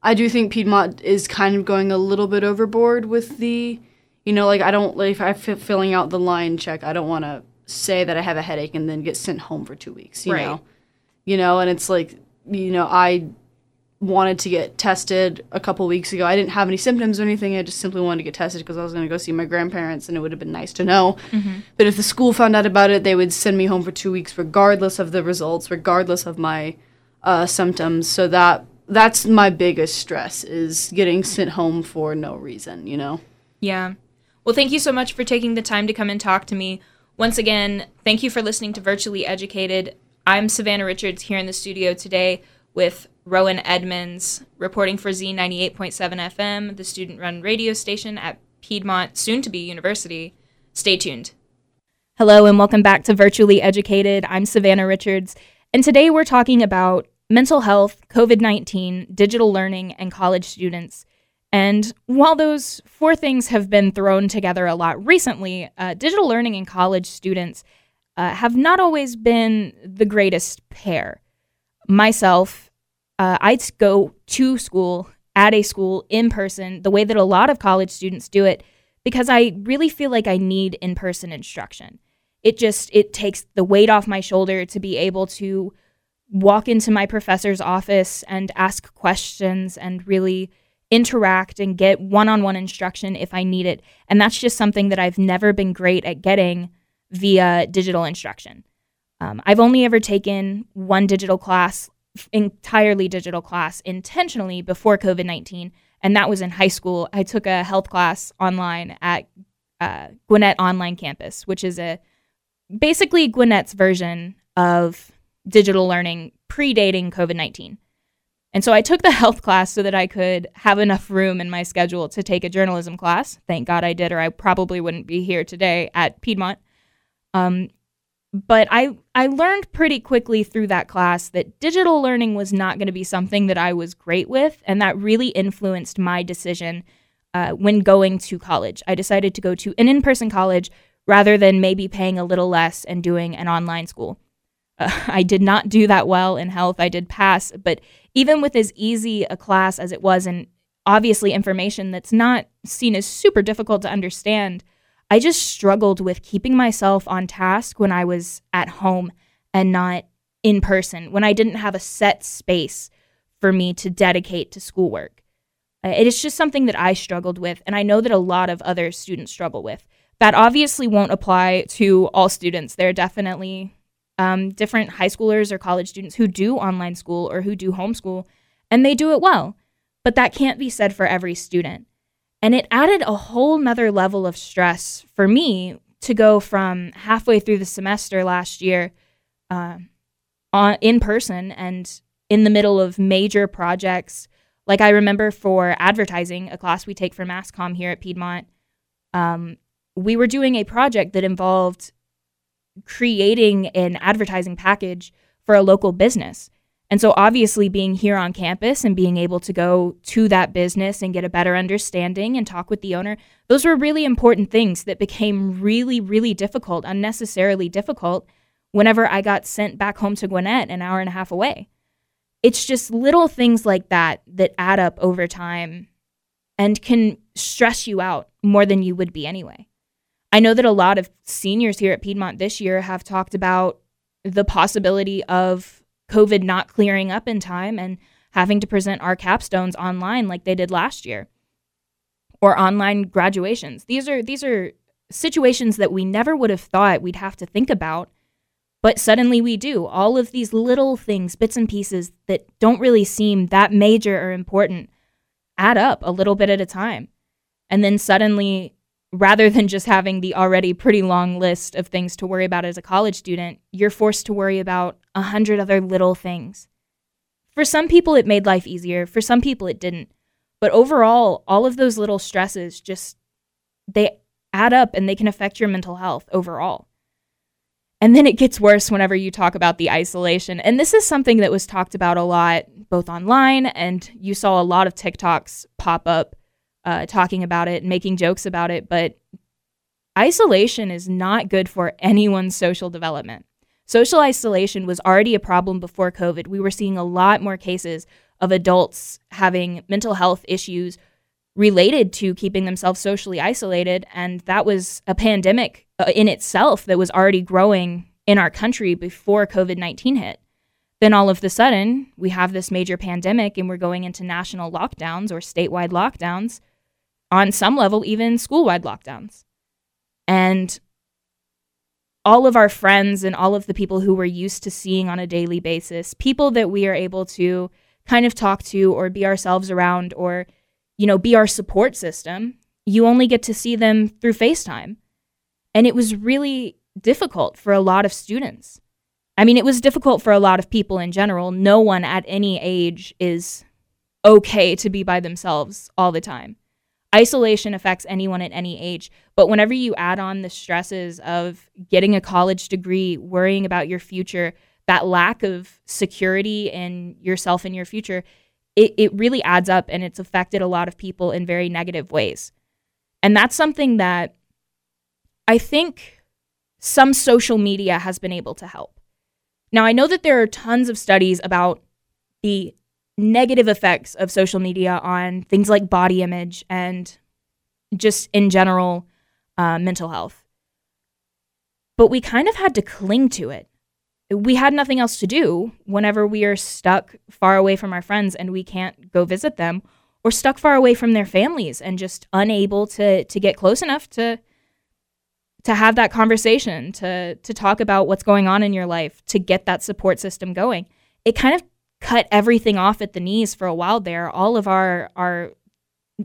I 0.03 0.13
do 0.13 0.27
think 0.27 0.51
Piedmont 0.51 1.01
is 1.01 1.27
kind 1.27 1.55
of 1.55 1.63
going 1.63 1.91
a 1.91 1.97
little 1.97 2.27
bit 2.27 2.43
overboard 2.43 3.05
with 3.05 3.37
the, 3.37 3.79
you 4.25 4.33
know, 4.33 4.45
like 4.45 4.61
I 4.61 4.71
don't 4.71 4.95
like 4.97 5.11
if 5.11 5.21
I'm 5.21 5.35
fi- 5.35 5.55
filling 5.55 5.93
out 5.93 6.09
the 6.09 6.19
lion 6.19 6.57
check, 6.57 6.83
I 6.83 6.93
don't 6.93 7.07
want 7.09 7.23
to 7.25 7.43
say 7.65 8.03
that 8.03 8.17
I 8.17 8.21
have 8.21 8.37
a 8.37 8.41
headache 8.41 8.75
and 8.75 8.89
then 8.89 9.01
get 9.03 9.17
sent 9.17 9.39
home 9.39 9.65
for 9.65 9.75
two 9.75 9.93
weeks. 9.93 10.25
You 10.25 10.33
Right. 10.33 10.45
know, 10.45 10.61
you 11.25 11.37
know, 11.37 11.59
and 11.59 11.69
it's 11.69 11.89
like, 11.89 12.15
you 12.49 12.71
know, 12.71 12.85
I 12.85 13.27
wanted 13.99 14.39
to 14.39 14.49
get 14.49 14.77
tested 14.79 15.45
a 15.51 15.59
couple 15.59 15.85
weeks 15.87 16.11
ago. 16.11 16.25
I 16.25 16.35
didn't 16.35 16.49
have 16.51 16.67
any 16.67 16.77
symptoms 16.77 17.19
or 17.19 17.23
anything. 17.23 17.55
I 17.55 17.61
just 17.61 17.77
simply 17.79 18.01
wanted 18.01 18.17
to 18.17 18.23
get 18.23 18.33
tested 18.33 18.59
because 18.61 18.75
I 18.77 18.83
was 18.83 18.93
going 18.93 19.05
to 19.05 19.09
go 19.09 19.17
see 19.17 19.31
my 19.31 19.45
grandparents, 19.45 20.07
and 20.07 20.17
it 20.17 20.21
would 20.21 20.31
have 20.31 20.39
been 20.39 20.51
nice 20.51 20.73
to 20.73 20.83
know. 20.83 21.17
But 21.77 21.85
if 21.85 21.97
the 21.97 22.03
school 22.03 22.33
found 22.33 22.55
out 22.55 22.65
about 22.65 22.89
it, 22.89 23.03
they 23.03 23.13
would 23.15 23.31
send 23.31 23.57
me 23.57 23.67
home 23.67 23.83
for 23.83 23.91
two 23.91 24.11
weeks, 24.11 24.35
regardless 24.37 24.97
of 24.97 25.11
the 25.11 25.23
results, 25.23 25.69
regardless 25.69 26.25
of 26.25 26.39
my 26.39 26.75
uh, 27.23 27.45
symptoms. 27.45 28.07
So 28.09 28.27
that 28.27 28.65
that's 28.87 29.25
my 29.25 29.49
biggest 29.51 29.97
stress 29.99 30.43
is 30.43 30.91
getting 30.93 31.23
sent 31.23 31.51
home 31.51 31.83
for 31.83 32.15
no 32.15 32.35
reason. 32.35 32.87
You 32.87 32.97
know. 32.97 33.21
Yeah. 33.59 33.93
Well, 34.43 34.55
thank 34.55 34.71
you 34.71 34.79
so 34.79 34.91
much 34.91 35.13
for 35.13 35.23
taking 35.23 35.53
the 35.53 35.61
time 35.61 35.85
to 35.85 35.93
come 35.93 36.09
and 36.09 36.19
talk 36.19 36.45
to 36.45 36.55
me. 36.55 36.81
Once 37.15 37.37
again, 37.37 37.85
thank 38.03 38.23
you 38.23 38.31
for 38.31 38.41
listening 38.41 38.73
to 38.73 38.81
Virtually 38.81 39.23
Educated. 39.23 39.95
I'm 40.25 40.49
Savannah 40.49 40.85
Richards 40.85 41.21
here 41.23 41.37
in 41.37 41.45
the 41.45 41.53
studio 41.53 41.93
today 41.93 42.41
with 42.73 43.07
Rowan 43.23 43.59
Edmonds, 43.59 44.43
reporting 44.57 44.97
for 44.97 45.11
Z98.7 45.11 45.75
FM, 45.75 46.75
the 46.75 46.83
student 46.83 47.19
run 47.19 47.43
radio 47.43 47.73
station 47.73 48.17
at 48.17 48.39
Piedmont, 48.61 49.15
soon 49.15 49.43
to 49.43 49.49
be 49.51 49.59
University. 49.59 50.33
Stay 50.73 50.97
tuned. 50.97 51.33
Hello, 52.17 52.47
and 52.47 52.57
welcome 52.57 52.81
back 52.81 53.03
to 53.03 53.13
Virtually 53.13 53.61
Educated. 53.61 54.25
I'm 54.27 54.47
Savannah 54.47 54.87
Richards, 54.87 55.35
and 55.71 55.83
today 55.83 56.09
we're 56.09 56.23
talking 56.23 56.63
about 56.63 57.05
mental 57.29 57.61
health, 57.61 58.01
COVID 58.09 58.41
19, 58.41 59.05
digital 59.13 59.53
learning, 59.53 59.93
and 59.93 60.11
college 60.11 60.45
students. 60.45 61.05
And 61.53 61.93
while 62.05 62.35
those 62.35 62.81
four 62.85 63.15
things 63.15 63.47
have 63.47 63.69
been 63.69 63.91
thrown 63.91 64.27
together 64.27 64.65
a 64.65 64.75
lot 64.75 65.05
recently, 65.05 65.69
uh, 65.77 65.95
digital 65.95 66.27
learning 66.27 66.55
and 66.55 66.65
college 66.65 67.05
students 67.05 67.63
uh, 68.15 68.29
have 68.29 68.55
not 68.55 68.79
always 68.79 69.15
been 69.15 69.73
the 69.83 70.05
greatest 70.05 70.67
pair. 70.69 71.21
Myself, 71.87 72.69
uh, 73.19 73.37
I 73.41 73.57
go 73.77 74.15
to 74.27 74.57
school 74.57 75.09
at 75.35 75.53
a 75.53 75.61
school 75.61 76.05
in 76.09 76.29
person 76.29 76.81
the 76.81 76.91
way 76.91 77.03
that 77.03 77.17
a 77.17 77.23
lot 77.23 77.49
of 77.49 77.59
college 77.59 77.89
students 77.89 78.29
do 78.29 78.45
it 78.45 78.63
because 79.03 79.29
I 79.29 79.53
really 79.63 79.89
feel 79.89 80.11
like 80.11 80.27
I 80.27 80.37
need 80.37 80.75
in 80.75 80.95
person 80.95 81.31
instruction. 81.31 81.99
It 82.43 82.57
just 82.57 82.89
it 82.93 83.13
takes 83.13 83.45
the 83.55 83.63
weight 83.63 83.89
off 83.89 84.07
my 84.07 84.19
shoulder 84.19 84.65
to 84.65 84.79
be 84.79 84.97
able 84.97 85.27
to 85.27 85.73
walk 86.29 86.67
into 86.67 86.91
my 86.91 87.05
professor's 87.05 87.61
office 87.61 88.23
and 88.27 88.51
ask 88.55 88.93
questions 88.93 89.77
and 89.77 90.07
really 90.07 90.49
interact 90.91 91.59
and 91.59 91.77
get 91.77 91.99
one 91.99 92.29
on 92.29 92.43
one 92.43 92.55
instruction 92.55 93.15
if 93.15 93.33
I 93.33 93.43
need 93.43 93.65
it. 93.65 93.81
And 94.09 94.19
that's 94.19 94.37
just 94.37 94.57
something 94.57 94.89
that 94.89 94.99
I've 94.99 95.17
never 95.17 95.53
been 95.53 95.73
great 95.73 96.05
at 96.05 96.21
getting 96.21 96.69
via 97.11 97.65
digital 97.65 98.03
instruction. 98.03 98.65
Um, 99.21 99.41
I've 99.45 99.59
only 99.59 99.85
ever 99.85 99.99
taken 99.99 100.65
one 100.73 101.07
digital 101.07 101.37
class, 101.37 101.89
entirely 102.33 103.07
digital 103.07 103.41
class, 103.41 103.79
intentionally 103.81 104.61
before 104.61 104.97
COVID 104.97 105.25
19, 105.25 105.71
and 106.01 106.15
that 106.15 106.29
was 106.29 106.41
in 106.41 106.51
high 106.51 106.67
school. 106.67 107.07
I 107.13 107.23
took 107.23 107.45
a 107.45 107.63
health 107.63 107.89
class 107.89 108.33
online 108.39 108.97
at 109.01 109.29
uh, 109.79 110.07
Gwinnett 110.27 110.59
Online 110.59 110.95
Campus, 110.95 111.47
which 111.47 111.63
is 111.63 111.79
a 111.79 111.99
basically 112.75 113.27
Gwinnett's 113.27 113.73
version 113.73 114.35
of 114.57 115.11
digital 115.47 115.87
learning 115.87 116.31
predating 116.49 117.11
COVID 117.11 117.35
19. 117.35 117.77
And 118.53 118.63
so 118.63 118.73
I 118.73 118.81
took 118.81 119.01
the 119.01 119.11
health 119.11 119.41
class 119.41 119.71
so 119.71 119.81
that 119.81 119.95
I 119.95 120.07
could 120.07 120.47
have 120.53 120.79
enough 120.79 121.09
room 121.09 121.39
in 121.39 121.49
my 121.49 121.63
schedule 121.63 122.09
to 122.09 122.21
take 122.21 122.43
a 122.43 122.49
journalism 122.49 122.97
class. 122.97 123.39
Thank 123.47 123.67
God 123.67 123.83
I 123.83 123.93
did, 123.93 124.11
or 124.11 124.19
I 124.19 124.29
probably 124.29 124.81
wouldn't 124.81 125.07
be 125.07 125.23
here 125.23 125.43
today 125.43 125.89
at 125.93 126.19
Piedmont. 126.21 126.59
Um, 127.33 127.69
but 128.33 128.67
I, 128.71 128.97
I 129.15 129.27
learned 129.27 129.71
pretty 129.71 129.99
quickly 129.99 130.43
through 130.43 130.67
that 130.67 130.87
class 130.87 131.29
that 131.29 131.59
digital 131.59 132.01
learning 132.01 132.35
was 132.35 132.51
not 132.51 132.77
going 132.77 132.87
to 132.87 132.93
be 132.93 133.03
something 133.03 133.47
that 133.47 133.57
I 133.57 133.73
was 133.73 133.93
great 133.93 134.29
with, 134.29 134.61
and 134.65 134.81
that 134.81 134.97
really 134.97 135.29
influenced 135.29 135.97
my 135.99 136.23
decision 136.23 136.83
uh, 137.33 137.51
when 137.51 137.79
going 137.79 138.17
to 138.19 138.39
college. 138.39 138.83
I 138.87 138.95
decided 138.95 139.33
to 139.35 139.41
go 139.41 139.55
to 139.55 139.73
an 139.77 139.87
in 139.87 140.01
person 140.01 140.29
college 140.29 140.71
rather 141.07 141.37
than 141.37 141.61
maybe 141.61 141.87
paying 141.87 142.19
a 142.19 142.25
little 142.25 142.49
less 142.49 142.83
and 142.85 143.03
doing 143.03 143.35
an 143.35 143.47
online 143.47 143.87
school. 143.87 144.17
I 145.07 145.23
did 145.23 145.41
not 145.41 145.69
do 145.69 145.87
that 145.87 146.07
well 146.07 146.37
in 146.37 146.49
health. 146.49 146.79
I 146.79 146.89
did 146.89 147.09
pass, 147.09 147.51
but 147.51 147.81
even 148.13 148.41
with 148.41 148.55
as 148.55 148.71
easy 148.75 149.23
a 149.23 149.37
class 149.37 149.79
as 149.79 149.91
it 149.91 150.01
was, 150.01 150.25
and 150.25 150.47
obviously 150.85 151.33
information 151.33 151.91
that's 151.91 152.11
not 152.11 152.47
seen 152.65 152.95
as 152.95 153.05
super 153.05 153.41
difficult 153.41 153.81
to 153.83 153.89
understand, 153.89 154.63
I 155.09 155.19
just 155.19 155.41
struggled 155.41 155.99
with 155.99 156.23
keeping 156.23 156.55
myself 156.55 157.07
on 157.07 157.27
task 157.27 157.79
when 157.79 157.91
I 157.91 158.05
was 158.05 158.41
at 158.53 158.69
home 158.69 159.11
and 159.53 159.71
not 159.71 160.05
in 160.43 160.61
person, 160.61 161.11
when 161.11 161.23
I 161.23 161.33
didn't 161.33 161.55
have 161.55 161.75
a 161.75 161.79
set 161.79 162.23
space 162.23 162.89
for 163.39 163.51
me 163.51 163.73
to 163.75 163.89
dedicate 163.89 164.51
to 164.51 164.59
schoolwork. 164.59 165.21
It 165.83 166.05
is 166.05 166.21
just 166.21 166.37
something 166.37 166.65
that 166.67 166.79
I 166.79 166.93
struggled 166.93 167.39
with, 167.39 167.61
and 167.65 167.75
I 167.75 167.83
know 167.83 168.01
that 168.01 168.11
a 168.11 168.17
lot 168.17 168.49
of 168.49 168.61
other 168.61 168.91
students 168.91 169.31
struggle 169.31 169.63
with. 169.63 169.85
That 170.19 170.35
obviously 170.35 170.87
won't 170.87 171.11
apply 171.11 171.65
to 171.69 172.07
all 172.13 172.29
students. 172.29 172.75
There 172.75 172.89
are 172.89 172.93
definitely 172.93 173.75
um, 174.21 174.51
different 174.51 174.91
high 174.91 175.07
schoolers 175.07 175.51
or 175.51 175.57
college 175.57 175.89
students 175.89 176.15
who 176.15 176.27
do 176.27 176.57
online 176.57 176.93
school 176.93 177.31
or 177.31 177.41
who 177.41 177.55
do 177.55 177.71
homeschool, 177.71 178.25
and 178.69 178.85
they 178.85 178.93
do 178.93 179.11
it 179.11 179.19
well. 179.19 179.57
But 180.03 180.13
that 180.15 180.33
can't 180.33 180.59
be 180.59 180.69
said 180.69 180.95
for 180.95 181.07
every 181.07 181.33
student. 181.33 181.87
And 182.39 182.53
it 182.53 182.67
added 182.69 183.01
a 183.01 183.15
whole 183.15 183.57
nother 183.57 183.91
level 183.91 184.27
of 184.27 184.37
stress 184.37 185.05
for 185.15 185.27
me 185.27 185.79
to 186.01 186.13
go 186.13 186.39
from 186.39 186.91
halfway 186.93 187.39
through 187.39 187.57
the 187.57 187.65
semester 187.65 188.23
last 188.23 188.61
year 188.61 188.91
uh, 189.49 189.77
on, 190.53 190.77
in 190.81 190.99
person 190.99 191.51
and 191.51 192.01
in 192.29 192.43
the 192.43 192.49
middle 192.51 192.79
of 192.79 192.99
major 192.99 193.47
projects. 193.47 194.27
Like 194.67 194.81
I 194.81 194.89
remember 194.89 195.31
for 195.31 195.75
advertising, 195.79 196.49
a 196.49 196.57
class 196.59 196.85
we 196.85 196.93
take 196.93 197.15
for 197.15 197.25
mass 197.25 197.49
comm 197.49 197.75
here 197.75 197.89
at 197.89 198.01
Piedmont, 198.01 198.47
um, 199.15 199.57
we 199.95 200.15
were 200.15 200.27
doing 200.27 200.55
a 200.55 200.63
project 200.63 201.13
that 201.13 201.23
involved 201.23 201.91
creating 202.85 203.67
an 203.67 203.97
advertising 203.97 204.55
package 204.55 205.13
for 205.45 205.55
a 205.55 205.61
local 205.61 205.91
business. 205.91 206.49
And 206.89 206.99
so, 206.99 207.13
obviously, 207.15 207.69
being 207.69 207.95
here 207.95 208.17
on 208.17 208.33
campus 208.33 208.83
and 208.83 208.97
being 208.97 209.15
able 209.15 209.39
to 209.39 209.53
go 209.53 209.95
to 210.07 210.27
that 210.27 210.51
business 210.51 211.01
and 211.01 211.13
get 211.13 211.23
a 211.23 211.29
better 211.29 211.55
understanding 211.55 212.35
and 212.35 212.45
talk 212.45 212.69
with 212.69 212.81
the 212.81 212.95
owner, 212.95 213.15
those 213.47 213.63
were 213.63 213.77
really 213.77 214.03
important 214.03 214.51
things 214.51 214.83
that 214.83 214.99
became 214.99 215.61
really, 215.61 216.01
really 216.01 216.33
difficult, 216.33 216.83
unnecessarily 216.85 217.69
difficult, 217.69 218.27
whenever 218.73 219.09
I 219.09 219.21
got 219.21 219.45
sent 219.45 219.77
back 219.77 219.99
home 219.99 220.15
to 220.15 220.27
Gwinnett 220.27 220.69
an 220.69 220.81
hour 220.81 220.99
and 220.99 221.07
a 221.07 221.13
half 221.13 221.31
away. 221.31 221.69
It's 222.43 222.65
just 222.65 222.91
little 222.91 223.29
things 223.29 223.65
like 223.65 223.87
that 223.87 224.21
that 224.27 224.53
add 224.57 224.79
up 224.79 224.97
over 224.99 225.27
time 225.27 225.87
and 226.57 226.81
can 226.81 227.17
stress 227.35 227.87
you 227.87 228.01
out 228.01 228.29
more 228.43 228.65
than 228.65 228.83
you 228.83 228.95
would 228.95 229.13
be 229.13 229.25
anyway. 229.25 229.67
I 230.31 230.39
know 230.39 230.53
that 230.53 230.65
a 230.65 230.71
lot 230.71 230.97
of 230.97 231.09
seniors 231.23 231.79
here 231.79 231.93
at 231.93 232.01
Piedmont 232.01 232.39
this 232.39 232.61
year 232.61 232.81
have 232.81 233.03
talked 233.03 233.35
about 233.35 233.79
the 234.23 234.45
possibility 234.45 235.23
of 235.25 235.83
COVID 236.09 236.43
not 236.43 236.67
clearing 236.67 237.11
up 237.11 237.27
in 237.27 237.39
time 237.39 237.77
and 237.79 237.97
having 238.31 238.59
to 238.59 238.67
present 238.67 239.01
our 239.01 239.15
capstones 239.15 239.75
online 239.75 240.27
like 240.27 240.43
they 240.43 240.55
did 240.55 240.71
last 240.71 241.05
year 241.05 241.27
or 242.41 242.57
online 242.57 243.03
graduations. 243.03 243.85
These 243.85 244.07
are 244.07 244.23
these 244.23 244.43
are 244.43 244.71
situations 245.09 245.77
that 245.77 245.91
we 245.91 246.05
never 246.05 246.35
would 246.35 246.49
have 246.49 246.61
thought 246.61 247.01
we'd 247.01 247.17
have 247.17 247.35
to 247.37 247.45
think 247.45 247.69
about, 247.69 248.09
but 248.81 248.99
suddenly 248.99 249.41
we 249.41 249.57
do. 249.57 249.85
All 249.85 250.17
of 250.17 250.31
these 250.31 250.53
little 250.53 250.95
things, 250.95 251.35
bits 251.35 251.57
and 251.57 251.67
pieces 251.67 252.11
that 252.27 252.47
don't 252.59 252.79
really 252.79 253.03
seem 253.03 253.47
that 253.47 253.73
major 253.73 254.17
or 254.17 254.31
important 254.31 254.89
add 255.57 255.77
up 255.77 256.01
a 256.03 256.11
little 256.11 256.35
bit 256.35 256.49
at 256.49 256.61
a 256.61 256.65
time. 256.65 257.09
And 257.69 257.83
then 257.83 257.97
suddenly 257.97 258.73
rather 259.11 259.49
than 259.49 259.67
just 259.67 259.85
having 259.85 260.21
the 260.21 260.35
already 260.35 260.73
pretty 260.73 261.01
long 261.01 261.37
list 261.37 261.75
of 261.75 261.87
things 261.87 262.15
to 262.15 262.27
worry 262.27 262.45
about 262.45 262.65
as 262.65 262.77
a 262.77 262.81
college 262.81 263.15
student, 263.15 263.59
you're 263.71 263.89
forced 263.89 264.25
to 264.25 264.33
worry 264.33 264.59
about 264.59 264.97
a 265.15 265.21
hundred 265.21 265.59
other 265.59 265.81
little 265.81 266.15
things. 266.15 266.67
For 267.53 267.65
some 267.65 267.87
people, 267.87 268.15
it 268.15 268.25
made 268.25 268.45
life 268.45 268.65
easier. 268.65 269.05
For 269.05 269.19
some 269.19 269.41
people, 269.41 269.67
it 269.67 269.79
didn't. 269.79 270.11
But 270.61 270.71
overall, 270.71 271.43
all 271.47 271.65
of 271.65 271.75
those 271.75 271.97
little 271.97 272.19
stresses 272.19 272.79
just 272.79 273.17
they 273.93 274.17
add 274.53 274.73
up 274.73 274.91
and 274.93 275.07
they 275.07 275.15
can 275.15 275.27
affect 275.27 275.59
your 275.59 275.67
mental 275.67 275.97
health 275.97 276.29
overall. 276.31 276.87
And 277.99 278.15
then 278.15 278.25
it 278.25 278.37
gets 278.37 278.59
worse 278.59 278.89
whenever 278.89 279.15
you 279.15 279.29
talk 279.31 279.53
about 279.53 279.77
the 279.77 279.91
isolation. 279.91 280.59
And 280.59 280.79
this 280.79 280.93
is 280.93 281.05
something 281.05 281.37
that 281.37 281.51
was 281.51 281.67
talked 281.67 281.93
about 281.93 282.17
a 282.17 282.23
lot, 282.23 282.65
both 282.89 283.09
online 283.09 283.67
and 283.67 284.09
you 284.15 284.33
saw 284.33 284.61
a 284.61 284.63
lot 284.63 284.87
of 284.87 284.95
TikToks 284.95 285.65
pop 285.77 286.07
up 286.07 286.35
uh, 286.85 287.05
talking 287.05 287.43
about 287.43 287.67
it, 287.67 287.83
and 287.83 287.89
making 287.89 288.17
jokes 288.17 288.45
about 288.45 288.71
it, 288.71 288.89
but 288.89 289.17
isolation 290.17 290.91
is 290.91 291.07
not 291.07 291.49
good 291.49 291.69
for 291.69 291.93
anyone's 291.99 292.55
social 292.55 292.89
development. 292.89 293.45
Social 293.85 294.19
isolation 294.19 294.85
was 294.85 295.01
already 295.01 295.35
a 295.35 295.39
problem 295.39 295.79
before 295.79 296.11
COVID. 296.11 296.47
We 296.47 296.59
were 296.59 296.71
seeing 296.71 296.97
a 296.97 297.03
lot 297.03 297.41
more 297.41 297.57
cases 297.57 298.07
of 298.39 298.51
adults 298.51 299.19
having 299.31 299.83
mental 299.87 300.13
health 300.13 300.45
issues 300.47 300.97
related 301.55 302.13
to 302.13 302.33
keeping 302.35 302.65
themselves 302.65 302.99
socially 302.99 303.41
isolated. 303.41 304.05
And 304.13 304.39
that 304.41 304.65
was 304.65 305.01
a 305.07 305.15
pandemic 305.15 305.87
uh, 305.99 306.11
in 306.15 306.27
itself 306.27 306.85
that 306.85 306.97
was 306.97 307.11
already 307.11 307.41
growing 307.41 308.07
in 308.25 308.37
our 308.37 308.49
country 308.49 308.95
before 308.95 309.45
COVID 309.45 309.77
19 309.77 310.15
hit. 310.15 310.39
Then 311.01 311.13
all 311.13 311.29
of 311.29 311.41
the 311.41 311.49
sudden, 311.49 312.07
we 312.15 312.29
have 312.29 312.53
this 312.53 312.71
major 312.71 312.95
pandemic 312.95 313.57
and 313.57 313.67
we're 313.67 313.77
going 313.77 314.03
into 314.03 314.23
national 314.23 314.71
lockdowns 314.71 315.31
or 315.31 315.39
statewide 315.39 315.89
lockdowns 315.89 316.61
on 317.31 317.51
some 317.51 317.75
level, 317.75 318.03
even 318.05 318.37
school 318.37 318.65
wide 318.65 318.83
lockdowns. 318.83 319.43
And 320.27 320.79
all 322.23 322.45
of 322.45 322.55
our 322.55 322.69
friends 322.69 323.23
and 323.23 323.35
all 323.35 323.55
of 323.55 323.65
the 323.65 323.73
people 323.73 324.01
who 324.01 324.13
we're 324.13 324.25
used 324.25 324.63
to 324.63 324.71
seeing 324.71 325.09
on 325.09 325.17
a 325.17 325.25
daily 325.25 325.59
basis, 325.59 326.13
people 326.13 326.51
that 326.51 326.69
we 326.69 326.87
are 326.87 326.93
able 326.93 327.25
to 327.25 327.71
kind 328.05 328.25
of 328.25 328.35
talk 328.35 328.61
to 328.63 328.93
or 328.93 329.09
be 329.09 329.25
ourselves 329.25 329.71
around 329.71 330.13
or, 330.15 330.45
you 330.97 331.07
know, 331.07 331.17
be 331.17 331.35
our 331.35 331.47
support 331.47 331.95
system, 331.95 332.55
you 332.85 333.05
only 333.05 333.27
get 333.27 333.41
to 333.43 333.53
see 333.53 333.75
them 333.75 334.07
through 334.07 334.33
FaceTime. 334.33 334.97
And 335.73 335.87
it 335.87 335.95
was 335.95 336.15
really 336.15 336.77
difficult 336.99 337.57
for 337.57 337.73
a 337.73 337.79
lot 337.79 338.05
of 338.05 338.13
students. 338.13 338.81
I 339.37 339.45
mean, 339.45 339.57
it 339.57 339.65
was 339.65 339.81
difficult 339.81 340.21
for 340.21 340.33
a 340.33 340.39
lot 340.39 340.59
of 340.59 340.69
people 340.69 340.99
in 340.99 341.11
general. 341.11 341.51
No 341.51 341.79
one 341.79 342.03
at 342.03 342.25
any 342.27 342.59
age 342.61 343.15
is 343.19 343.63
okay 344.23 344.75
to 344.75 344.89
be 344.89 345.01
by 345.01 345.19
themselves 345.19 345.89
all 345.97 346.11
the 346.11 346.21
time. 346.21 346.57
Isolation 347.13 347.73
affects 347.73 348.05
anyone 348.07 348.41
at 348.41 348.51
any 348.53 348.79
age, 348.79 349.11
but 349.35 349.47
whenever 349.47 349.73
you 349.73 349.93
add 349.95 350.17
on 350.17 350.41
the 350.41 350.49
stresses 350.49 351.19
of 351.19 351.69
getting 351.89 352.15
a 352.15 352.21
college 352.21 352.69
degree, 352.69 353.17
worrying 353.17 353.65
about 353.65 353.89
your 353.89 353.99
future, 353.99 354.53
that 354.87 355.05
lack 355.05 355.43
of 355.43 355.79
security 355.85 356.69
in 356.69 357.15
yourself 357.19 357.65
and 357.65 357.75
your 357.75 357.85
future, 357.85 358.23
it, 358.75 358.93
it 358.97 359.13
really 359.13 359.43
adds 359.43 359.69
up 359.69 359.85
and 359.89 360.03
it's 360.03 360.19
affected 360.19 360.61
a 360.61 360.67
lot 360.67 360.87
of 360.87 360.97
people 360.97 361.31
in 361.31 361.45
very 361.45 361.67
negative 361.67 362.11
ways. 362.11 362.53
And 363.21 363.35
that's 363.35 363.55
something 363.55 363.97
that 363.97 364.35
I 365.47 365.57
think 365.57 366.23
some 366.79 367.13
social 367.13 367.57
media 367.57 367.99
has 367.99 368.19
been 368.19 368.31
able 368.31 368.55
to 368.55 368.67
help. 368.67 368.99
Now, 369.71 369.85
I 369.85 369.91
know 369.91 370.07
that 370.07 370.23
there 370.23 370.41
are 370.41 370.47
tons 370.47 370.89
of 370.89 370.97
studies 370.97 371.39
about 371.43 371.81
the 372.41 372.73
negative 373.21 373.67
effects 373.67 374.15
of 374.15 374.31
social 374.31 374.59
media 374.59 374.99
on 375.03 375.43
things 375.43 375.69
like 375.69 375.89
body 375.89 376.21
image 376.21 376.65
and 376.69 377.17
just 377.95 378.29
in 378.33 378.49
general 378.49 379.07
uh, 379.57 379.77
mental 379.79 380.09
health. 380.09 380.43
But 381.97 382.07
we 382.07 382.21
kind 382.21 382.47
of 382.47 382.55
had 382.55 382.73
to 382.75 382.81
cling 382.81 383.29
to 383.29 383.49
it. 383.49 383.67
we 384.33 384.55
had 384.55 384.73
nothing 384.73 384.99
else 384.99 385.19
to 385.19 385.27
do 385.27 385.73
whenever 385.85 386.25
we 386.25 386.45
are 386.45 386.55
stuck 386.55 387.15
far 387.29 387.57
away 387.57 387.75
from 387.75 387.93
our 387.93 388.01
friends 388.01 388.33
and 388.33 388.51
we 388.51 388.63
can't 388.63 389.11
go 389.11 389.25
visit 389.25 389.57
them 389.57 389.83
or 390.23 390.31
stuck 390.31 390.57
far 390.57 390.75
away 390.75 390.93
from 390.93 391.13
their 391.13 391.25
families 391.25 391.81
and 391.81 391.99
just 391.99 392.27
unable 392.31 392.87
to 392.87 393.23
to 393.25 393.39
get 393.39 393.57
close 393.57 393.81
enough 393.81 394.09
to 394.09 394.39
to 395.63 395.75
have 395.75 395.95
that 395.95 396.11
conversation 396.11 396.91
to 396.91 397.35
to 397.35 397.53
talk 397.53 397.79
about 397.79 398.07
what's 398.07 398.23
going 398.23 398.47
on 398.47 398.63
in 398.63 398.73
your 398.73 398.85
life 398.85 399.23
to 399.25 399.37
get 399.39 399.65
that 399.65 399.83
support 399.83 400.19
system 400.19 400.53
going 400.53 400.85
it 401.25 401.35
kind 401.35 401.53
of 401.55 401.63
cut 402.01 402.27
everything 402.31 402.77
off 402.77 403.01
at 403.01 403.13
the 403.13 403.19
knees 403.19 403.55
for 403.55 403.67
a 403.67 403.73
while 403.73 403.99
there. 404.01 404.29
All 404.29 404.57
of 404.57 404.67
our 404.67 405.09
our 405.15 405.53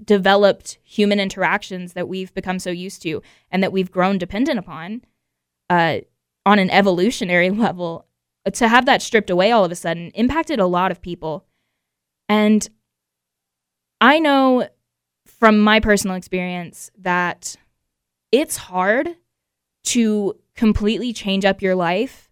developed 0.04 0.78
human 0.82 1.20
interactions 1.20 1.92
that 1.92 2.08
we've 2.08 2.34
become 2.34 2.58
so 2.58 2.70
used 2.70 3.00
to 3.02 3.22
and 3.50 3.62
that 3.62 3.72
we've 3.72 3.90
grown 3.90 4.18
dependent 4.18 4.58
upon 4.58 5.02
uh, 5.70 5.98
on 6.44 6.58
an 6.58 6.70
evolutionary 6.70 7.50
level 7.64 8.06
to 8.52 8.68
have 8.68 8.86
that 8.86 9.02
stripped 9.02 9.30
away 9.30 9.50
all 9.50 9.64
of 9.64 9.72
a 9.72 9.76
sudden 9.76 10.10
impacted 10.10 10.58
a 10.58 10.66
lot 10.66 10.90
of 10.90 11.00
people. 11.00 11.44
And 12.28 12.68
i 14.00 14.18
know 14.18 14.68
from 15.26 15.58
my 15.58 15.80
personal 15.80 16.16
experience 16.16 16.90
that 16.98 17.56
it's 18.30 18.56
hard 18.56 19.16
to 19.84 20.38
completely 20.54 21.12
change 21.12 21.44
up 21.44 21.62
your 21.62 21.74
life 21.74 22.28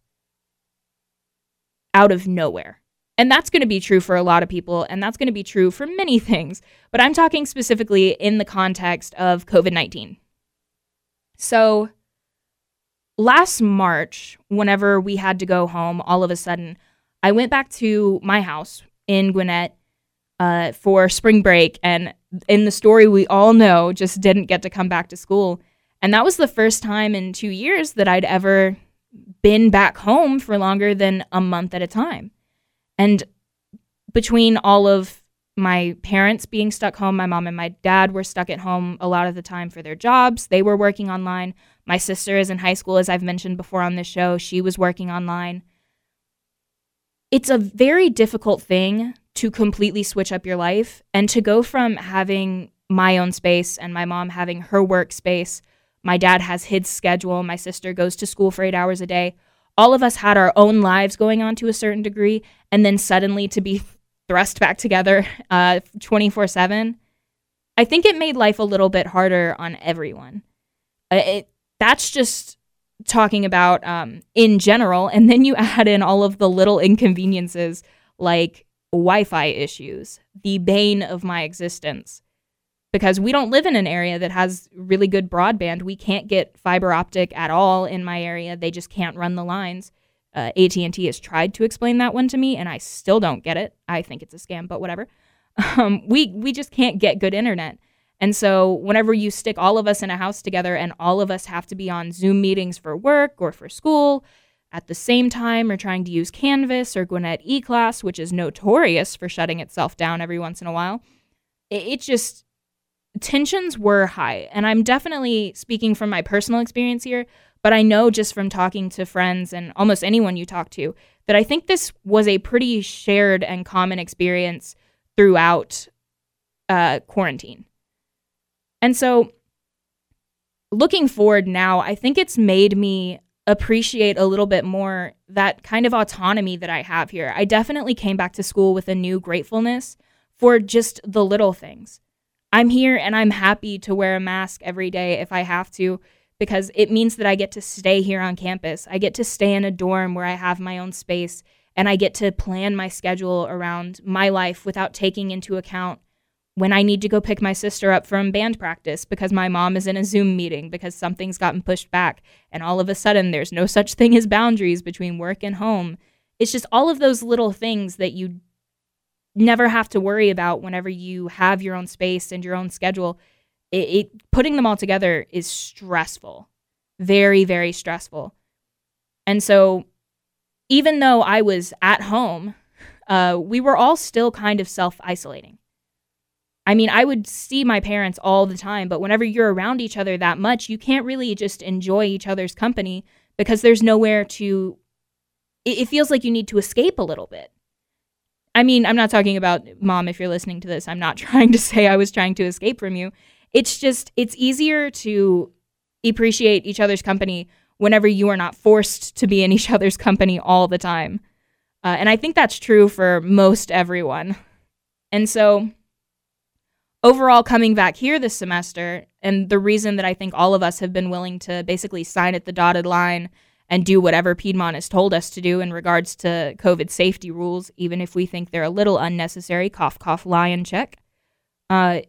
out 1.94 2.12
of 2.12 2.26
nowhere 2.26 2.82
and 3.16 3.30
that's 3.30 3.50
going 3.50 3.62
to 3.62 3.66
be 3.66 3.80
true 3.80 4.00
for 4.00 4.16
a 4.16 4.22
lot 4.22 4.42
of 4.42 4.48
people, 4.48 4.86
and 4.88 5.02
that's 5.02 5.16
going 5.16 5.26
to 5.28 5.32
be 5.32 5.42
true 5.42 5.70
for 5.70 5.86
many 5.86 6.18
things. 6.18 6.62
But 6.90 7.00
I'm 7.00 7.14
talking 7.14 7.46
specifically 7.46 8.10
in 8.12 8.38
the 8.38 8.44
context 8.44 9.14
of 9.14 9.46
COVID 9.46 9.72
19. 9.72 10.16
So, 11.36 11.88
last 13.18 13.60
March, 13.60 14.38
whenever 14.48 15.00
we 15.00 15.16
had 15.16 15.38
to 15.40 15.46
go 15.46 15.66
home, 15.66 16.00
all 16.02 16.24
of 16.24 16.30
a 16.30 16.36
sudden, 16.36 16.78
I 17.22 17.32
went 17.32 17.50
back 17.50 17.70
to 17.70 18.20
my 18.22 18.40
house 18.40 18.82
in 19.06 19.32
Gwinnett 19.32 19.76
uh, 20.40 20.72
for 20.72 21.08
spring 21.08 21.42
break. 21.42 21.78
And 21.82 22.14
in 22.48 22.64
the 22.64 22.70
story 22.70 23.06
we 23.06 23.26
all 23.28 23.52
know, 23.52 23.92
just 23.92 24.20
didn't 24.20 24.46
get 24.46 24.62
to 24.62 24.70
come 24.70 24.88
back 24.88 25.08
to 25.08 25.16
school. 25.16 25.60
And 26.02 26.12
that 26.12 26.24
was 26.24 26.36
the 26.36 26.48
first 26.48 26.82
time 26.82 27.14
in 27.14 27.32
two 27.32 27.48
years 27.48 27.92
that 27.92 28.08
I'd 28.08 28.24
ever 28.24 28.76
been 29.42 29.70
back 29.70 29.96
home 29.98 30.38
for 30.40 30.58
longer 30.58 30.94
than 30.94 31.24
a 31.32 31.40
month 31.40 31.72
at 31.74 31.82
a 31.82 31.86
time. 31.86 32.30
And 32.98 33.22
between 34.12 34.56
all 34.58 34.86
of 34.86 35.22
my 35.56 35.96
parents 36.02 36.46
being 36.46 36.70
stuck 36.70 36.96
home, 36.96 37.16
my 37.16 37.26
mom 37.26 37.46
and 37.46 37.56
my 37.56 37.70
dad 37.82 38.12
were 38.12 38.24
stuck 38.24 38.50
at 38.50 38.60
home 38.60 38.96
a 39.00 39.08
lot 39.08 39.26
of 39.26 39.34
the 39.34 39.42
time 39.42 39.70
for 39.70 39.82
their 39.82 39.94
jobs. 39.94 40.48
They 40.48 40.62
were 40.62 40.76
working 40.76 41.10
online. 41.10 41.54
My 41.86 41.96
sister 41.96 42.38
is 42.38 42.50
in 42.50 42.58
high 42.58 42.74
school, 42.74 42.96
as 42.96 43.08
I've 43.08 43.22
mentioned 43.22 43.56
before 43.56 43.82
on 43.82 43.96
this 43.96 44.06
show. 44.06 44.38
She 44.38 44.60
was 44.60 44.78
working 44.78 45.10
online. 45.10 45.62
It's 47.30 47.50
a 47.50 47.58
very 47.58 48.10
difficult 48.10 48.62
thing 48.62 49.14
to 49.34 49.50
completely 49.50 50.02
switch 50.02 50.32
up 50.32 50.46
your 50.46 50.56
life 50.56 51.02
and 51.12 51.28
to 51.28 51.40
go 51.40 51.62
from 51.62 51.96
having 51.96 52.70
my 52.88 53.18
own 53.18 53.32
space 53.32 53.76
and 53.76 53.92
my 53.92 54.04
mom 54.04 54.30
having 54.30 54.60
her 54.60 54.84
workspace. 54.84 55.60
My 56.02 56.16
dad 56.16 56.40
has 56.40 56.64
his 56.64 56.88
schedule. 56.88 57.42
My 57.42 57.56
sister 57.56 57.92
goes 57.92 58.14
to 58.16 58.26
school 58.26 58.50
for 58.50 58.62
eight 58.62 58.74
hours 58.74 59.00
a 59.00 59.06
day 59.06 59.36
all 59.76 59.94
of 59.94 60.02
us 60.02 60.16
had 60.16 60.36
our 60.36 60.52
own 60.56 60.80
lives 60.80 61.16
going 61.16 61.42
on 61.42 61.56
to 61.56 61.68
a 61.68 61.72
certain 61.72 62.02
degree, 62.02 62.42
and 62.70 62.84
then 62.84 62.98
suddenly 62.98 63.48
to 63.48 63.60
be 63.60 63.82
thrust 64.28 64.60
back 64.60 64.78
together 64.78 65.26
uh, 65.50 65.80
24 66.00 66.46
7, 66.46 66.96
I 67.76 67.84
think 67.84 68.04
it 68.04 68.16
made 68.16 68.36
life 68.36 68.58
a 68.58 68.64
little 68.64 68.88
bit 68.88 69.08
harder 69.08 69.56
on 69.58 69.76
everyone. 69.82 70.42
Uh, 71.10 71.22
it, 71.24 71.48
that's 71.80 72.10
just 72.10 72.56
talking 73.06 73.44
about 73.44 73.84
um, 73.86 74.22
in 74.34 74.58
general. 74.58 75.08
And 75.08 75.28
then 75.28 75.44
you 75.44 75.54
add 75.56 75.88
in 75.88 76.02
all 76.02 76.22
of 76.22 76.38
the 76.38 76.48
little 76.48 76.78
inconveniences 76.78 77.82
like 78.18 78.66
Wi 78.92 79.24
Fi 79.24 79.46
issues, 79.46 80.20
the 80.42 80.58
bane 80.58 81.02
of 81.02 81.24
my 81.24 81.42
existence 81.42 82.22
because 82.94 83.18
we 83.18 83.32
don't 83.32 83.50
live 83.50 83.66
in 83.66 83.74
an 83.74 83.88
area 83.88 84.20
that 84.20 84.30
has 84.30 84.68
really 84.72 85.08
good 85.08 85.28
broadband. 85.28 85.82
We 85.82 85.96
can't 85.96 86.28
get 86.28 86.56
fiber 86.56 86.92
optic 86.92 87.36
at 87.36 87.50
all 87.50 87.86
in 87.86 88.04
my 88.04 88.22
area. 88.22 88.56
They 88.56 88.70
just 88.70 88.88
can't 88.88 89.16
run 89.16 89.34
the 89.34 89.42
lines. 89.42 89.90
Uh, 90.32 90.52
AT&T 90.56 91.04
has 91.06 91.18
tried 91.18 91.54
to 91.54 91.64
explain 91.64 91.98
that 91.98 92.14
one 92.14 92.28
to 92.28 92.36
me, 92.36 92.56
and 92.56 92.68
I 92.68 92.78
still 92.78 93.18
don't 93.18 93.42
get 93.42 93.56
it. 93.56 93.74
I 93.88 94.00
think 94.00 94.22
it's 94.22 94.32
a 94.32 94.36
scam, 94.36 94.68
but 94.68 94.80
whatever. 94.80 95.08
Um, 95.76 96.08
we 96.08 96.32
we 96.34 96.52
just 96.52 96.72
can't 96.72 96.98
get 96.98 97.20
good 97.20 97.32
internet. 97.32 97.78
And 98.18 98.34
so 98.34 98.72
whenever 98.72 99.14
you 99.14 99.30
stick 99.30 99.56
all 99.56 99.78
of 99.78 99.86
us 99.86 100.02
in 100.02 100.10
a 100.10 100.16
house 100.16 100.42
together 100.42 100.74
and 100.74 100.92
all 100.98 101.20
of 101.20 101.30
us 101.30 101.46
have 101.46 101.64
to 101.68 101.76
be 101.76 101.88
on 101.88 102.10
Zoom 102.10 102.40
meetings 102.40 102.76
for 102.76 102.96
work 102.96 103.34
or 103.38 103.52
for 103.52 103.68
school 103.68 104.24
at 104.72 104.88
the 104.88 104.96
same 104.96 105.30
time 105.30 105.70
or 105.70 105.76
trying 105.76 106.02
to 106.06 106.10
use 106.10 106.32
Canvas 106.32 106.96
or 106.96 107.04
Gwinnett 107.04 107.46
eClass, 107.46 108.02
which 108.02 108.18
is 108.18 108.32
notorious 108.32 109.14
for 109.14 109.28
shutting 109.28 109.60
itself 109.60 109.96
down 109.96 110.20
every 110.20 110.40
once 110.40 110.60
in 110.60 110.66
a 110.66 110.72
while, 110.72 111.02
it, 111.70 111.86
it 111.86 112.00
just 112.00 112.44
tensions 113.20 113.78
were 113.78 114.06
high. 114.06 114.48
And 114.52 114.66
I'm 114.66 114.82
definitely 114.82 115.52
speaking 115.54 115.94
from 115.94 116.10
my 116.10 116.22
personal 116.22 116.60
experience 116.60 117.04
here, 117.04 117.26
but 117.62 117.72
I 117.72 117.82
know 117.82 118.10
just 118.10 118.34
from 118.34 118.48
talking 118.48 118.88
to 118.90 119.06
friends 119.06 119.52
and 119.52 119.72
almost 119.76 120.04
anyone 120.04 120.36
you 120.36 120.44
talk 120.44 120.70
to 120.70 120.94
that 121.26 121.36
I 121.36 121.42
think 121.42 121.66
this 121.66 121.92
was 122.04 122.28
a 122.28 122.38
pretty 122.38 122.80
shared 122.80 123.42
and 123.42 123.64
common 123.64 123.98
experience 123.98 124.74
throughout 125.16 125.88
uh, 126.68 127.00
quarantine. 127.06 127.64
And 128.82 128.96
so 128.96 129.32
looking 130.70 131.08
forward 131.08 131.46
now, 131.46 131.80
I 131.80 131.94
think 131.94 132.18
it's 132.18 132.36
made 132.36 132.76
me 132.76 133.20
appreciate 133.46 134.18
a 134.18 134.26
little 134.26 134.46
bit 134.46 134.64
more 134.64 135.12
that 135.28 135.62
kind 135.62 135.86
of 135.86 135.94
autonomy 135.94 136.56
that 136.56 136.70
I 136.70 136.82
have 136.82 137.10
here. 137.10 137.32
I 137.36 137.44
definitely 137.44 137.94
came 137.94 138.16
back 138.16 138.32
to 138.34 138.42
school 138.42 138.74
with 138.74 138.88
a 138.88 138.94
new 138.94 139.20
gratefulness 139.20 139.96
for 140.36 140.58
just 140.58 141.00
the 141.04 141.24
little 141.24 141.52
things. 141.52 142.00
I'm 142.54 142.68
here 142.68 142.96
and 142.96 143.16
I'm 143.16 143.32
happy 143.32 143.80
to 143.80 143.96
wear 143.96 144.14
a 144.14 144.20
mask 144.20 144.60
every 144.62 144.88
day 144.88 145.14
if 145.14 145.32
I 145.32 145.40
have 145.40 145.72
to 145.72 146.00
because 146.38 146.70
it 146.76 146.88
means 146.88 147.16
that 147.16 147.26
I 147.26 147.34
get 147.34 147.50
to 147.50 147.60
stay 147.60 148.00
here 148.00 148.20
on 148.20 148.36
campus. 148.36 148.86
I 148.88 148.98
get 148.98 149.12
to 149.14 149.24
stay 149.24 149.54
in 149.54 149.64
a 149.64 149.72
dorm 149.72 150.14
where 150.14 150.24
I 150.24 150.34
have 150.34 150.60
my 150.60 150.78
own 150.78 150.92
space 150.92 151.42
and 151.74 151.88
I 151.88 151.96
get 151.96 152.14
to 152.14 152.30
plan 152.30 152.76
my 152.76 152.86
schedule 152.86 153.48
around 153.50 153.98
my 154.04 154.28
life 154.28 154.64
without 154.64 154.94
taking 154.94 155.32
into 155.32 155.56
account 155.56 155.98
when 156.54 156.72
I 156.72 156.84
need 156.84 157.02
to 157.02 157.08
go 157.08 157.20
pick 157.20 157.42
my 157.42 157.52
sister 157.52 157.90
up 157.90 158.06
from 158.06 158.30
band 158.30 158.56
practice 158.60 159.04
because 159.04 159.32
my 159.32 159.48
mom 159.48 159.76
is 159.76 159.88
in 159.88 159.96
a 159.96 160.04
Zoom 160.04 160.36
meeting 160.36 160.70
because 160.70 160.94
something's 160.94 161.38
gotten 161.38 161.60
pushed 161.60 161.90
back. 161.90 162.22
And 162.52 162.62
all 162.62 162.78
of 162.78 162.88
a 162.88 162.94
sudden, 162.94 163.32
there's 163.32 163.50
no 163.50 163.66
such 163.66 163.94
thing 163.94 164.16
as 164.16 164.28
boundaries 164.28 164.80
between 164.80 165.18
work 165.18 165.42
and 165.42 165.56
home. 165.56 165.98
It's 166.38 166.52
just 166.52 166.66
all 166.70 166.88
of 166.88 167.00
those 167.00 167.20
little 167.20 167.50
things 167.50 167.96
that 167.96 168.12
you 168.12 168.38
never 169.34 169.68
have 169.68 169.88
to 169.90 170.00
worry 170.00 170.30
about 170.30 170.62
whenever 170.62 170.88
you 170.88 171.28
have 171.28 171.62
your 171.62 171.74
own 171.74 171.86
space 171.86 172.32
and 172.32 172.44
your 172.44 172.54
own 172.54 172.70
schedule. 172.70 173.18
It, 173.72 173.88
it 173.88 174.30
putting 174.30 174.56
them 174.56 174.66
all 174.66 174.76
together 174.76 175.26
is 175.30 175.46
stressful, 175.46 176.48
very 176.98 177.44
very 177.44 177.72
stressful. 177.72 178.34
And 179.26 179.42
so, 179.42 179.84
even 180.68 181.00
though 181.00 181.22
I 181.22 181.42
was 181.42 181.72
at 181.82 182.02
home, 182.02 182.54
uh, 183.08 183.38
we 183.40 183.60
were 183.60 183.76
all 183.76 183.96
still 183.96 184.30
kind 184.30 184.60
of 184.60 184.68
self 184.68 184.96
isolating. 185.00 185.58
I 186.66 186.74
mean, 186.74 186.88
I 186.88 187.04
would 187.04 187.26
see 187.26 187.62
my 187.62 187.80
parents 187.80 188.18
all 188.22 188.46
the 188.46 188.56
time, 188.56 188.88
but 188.88 189.00
whenever 189.00 189.24
you're 189.24 189.52
around 189.52 189.80
each 189.80 189.98
other 189.98 190.16
that 190.16 190.38
much, 190.38 190.68
you 190.70 190.78
can't 190.78 191.04
really 191.04 191.34
just 191.34 191.60
enjoy 191.60 192.04
each 192.04 192.26
other's 192.26 192.54
company 192.54 193.04
because 193.36 193.60
there's 193.60 193.82
nowhere 193.82 194.24
to. 194.24 194.78
It, 195.64 195.78
it 195.78 195.88
feels 195.88 196.10
like 196.10 196.24
you 196.24 196.30
need 196.30 196.48
to 196.48 196.58
escape 196.58 196.98
a 196.98 197.02
little 197.02 197.26
bit. 197.26 197.50
I 198.54 198.62
mean, 198.62 198.86
I'm 198.86 198.96
not 198.96 199.10
talking 199.10 199.36
about 199.36 199.66
mom 199.80 200.08
if 200.08 200.20
you're 200.20 200.28
listening 200.28 200.60
to 200.60 200.68
this. 200.68 200.86
I'm 200.86 200.98
not 200.98 201.16
trying 201.26 201.52
to 201.52 201.58
say 201.58 201.86
I 201.86 201.96
was 201.96 202.10
trying 202.10 202.34
to 202.36 202.44
escape 202.44 202.78
from 202.78 202.96
you. 202.96 203.12
It's 203.52 203.78
just 203.78 204.12
it's 204.16 204.34
easier 204.36 204.90
to 204.90 205.52
appreciate 206.04 206.66
each 206.66 206.80
other's 206.80 207.02
company 207.02 207.48
whenever 207.78 208.06
you 208.06 208.28
are 208.28 208.36
not 208.36 208.54
forced 208.54 209.16
to 209.16 209.26
be 209.26 209.42
in 209.42 209.52
each 209.52 209.70
other's 209.70 209.96
company 209.96 210.38
all 210.38 210.68
the 210.68 210.78
time. 210.78 211.20
Uh, 211.82 211.96
and 211.98 212.08
I 212.08 212.16
think 212.16 212.34
that's 212.34 212.58
true 212.58 212.88
for 212.88 213.20
most 213.20 213.70
everyone. 213.70 214.36
And 215.12 215.28
so, 215.28 215.70
overall, 217.02 217.42
coming 217.42 217.74
back 217.74 217.96
here 217.96 218.18
this 218.18 218.34
semester, 218.34 219.06
and 219.20 219.50
the 219.50 219.58
reason 219.58 219.96
that 219.96 220.04
I 220.04 220.14
think 220.14 220.32
all 220.34 220.54
of 220.54 220.62
us 220.62 220.80
have 220.80 220.92
been 220.92 221.10
willing 221.10 221.38
to 221.40 221.62
basically 221.62 222.02
sign 222.02 222.34
at 222.34 222.46
the 222.46 222.52
dotted 222.52 222.86
line 222.86 223.28
and 223.68 223.84
do 223.84 224.00
whatever 224.00 224.34
Piedmont 224.34 224.74
has 224.74 224.88
told 224.88 225.14
us 225.14 225.30
to 225.30 225.40
do 225.40 225.60
in 225.60 225.72
regards 225.72 226.14
to 226.16 226.54
COVID 226.58 226.90
safety 226.90 227.30
rules, 227.30 227.70
even 227.76 228.00
if 228.00 228.14
we 228.14 228.26
think 228.26 228.50
they're 228.50 228.62
a 228.62 228.70
little 228.70 228.98
unnecessary. 228.98 229.70
Cough, 229.70 229.98
cough, 229.98 230.26
lion 230.26 230.64
check. 230.64 230.96
Uh, 231.70 232.00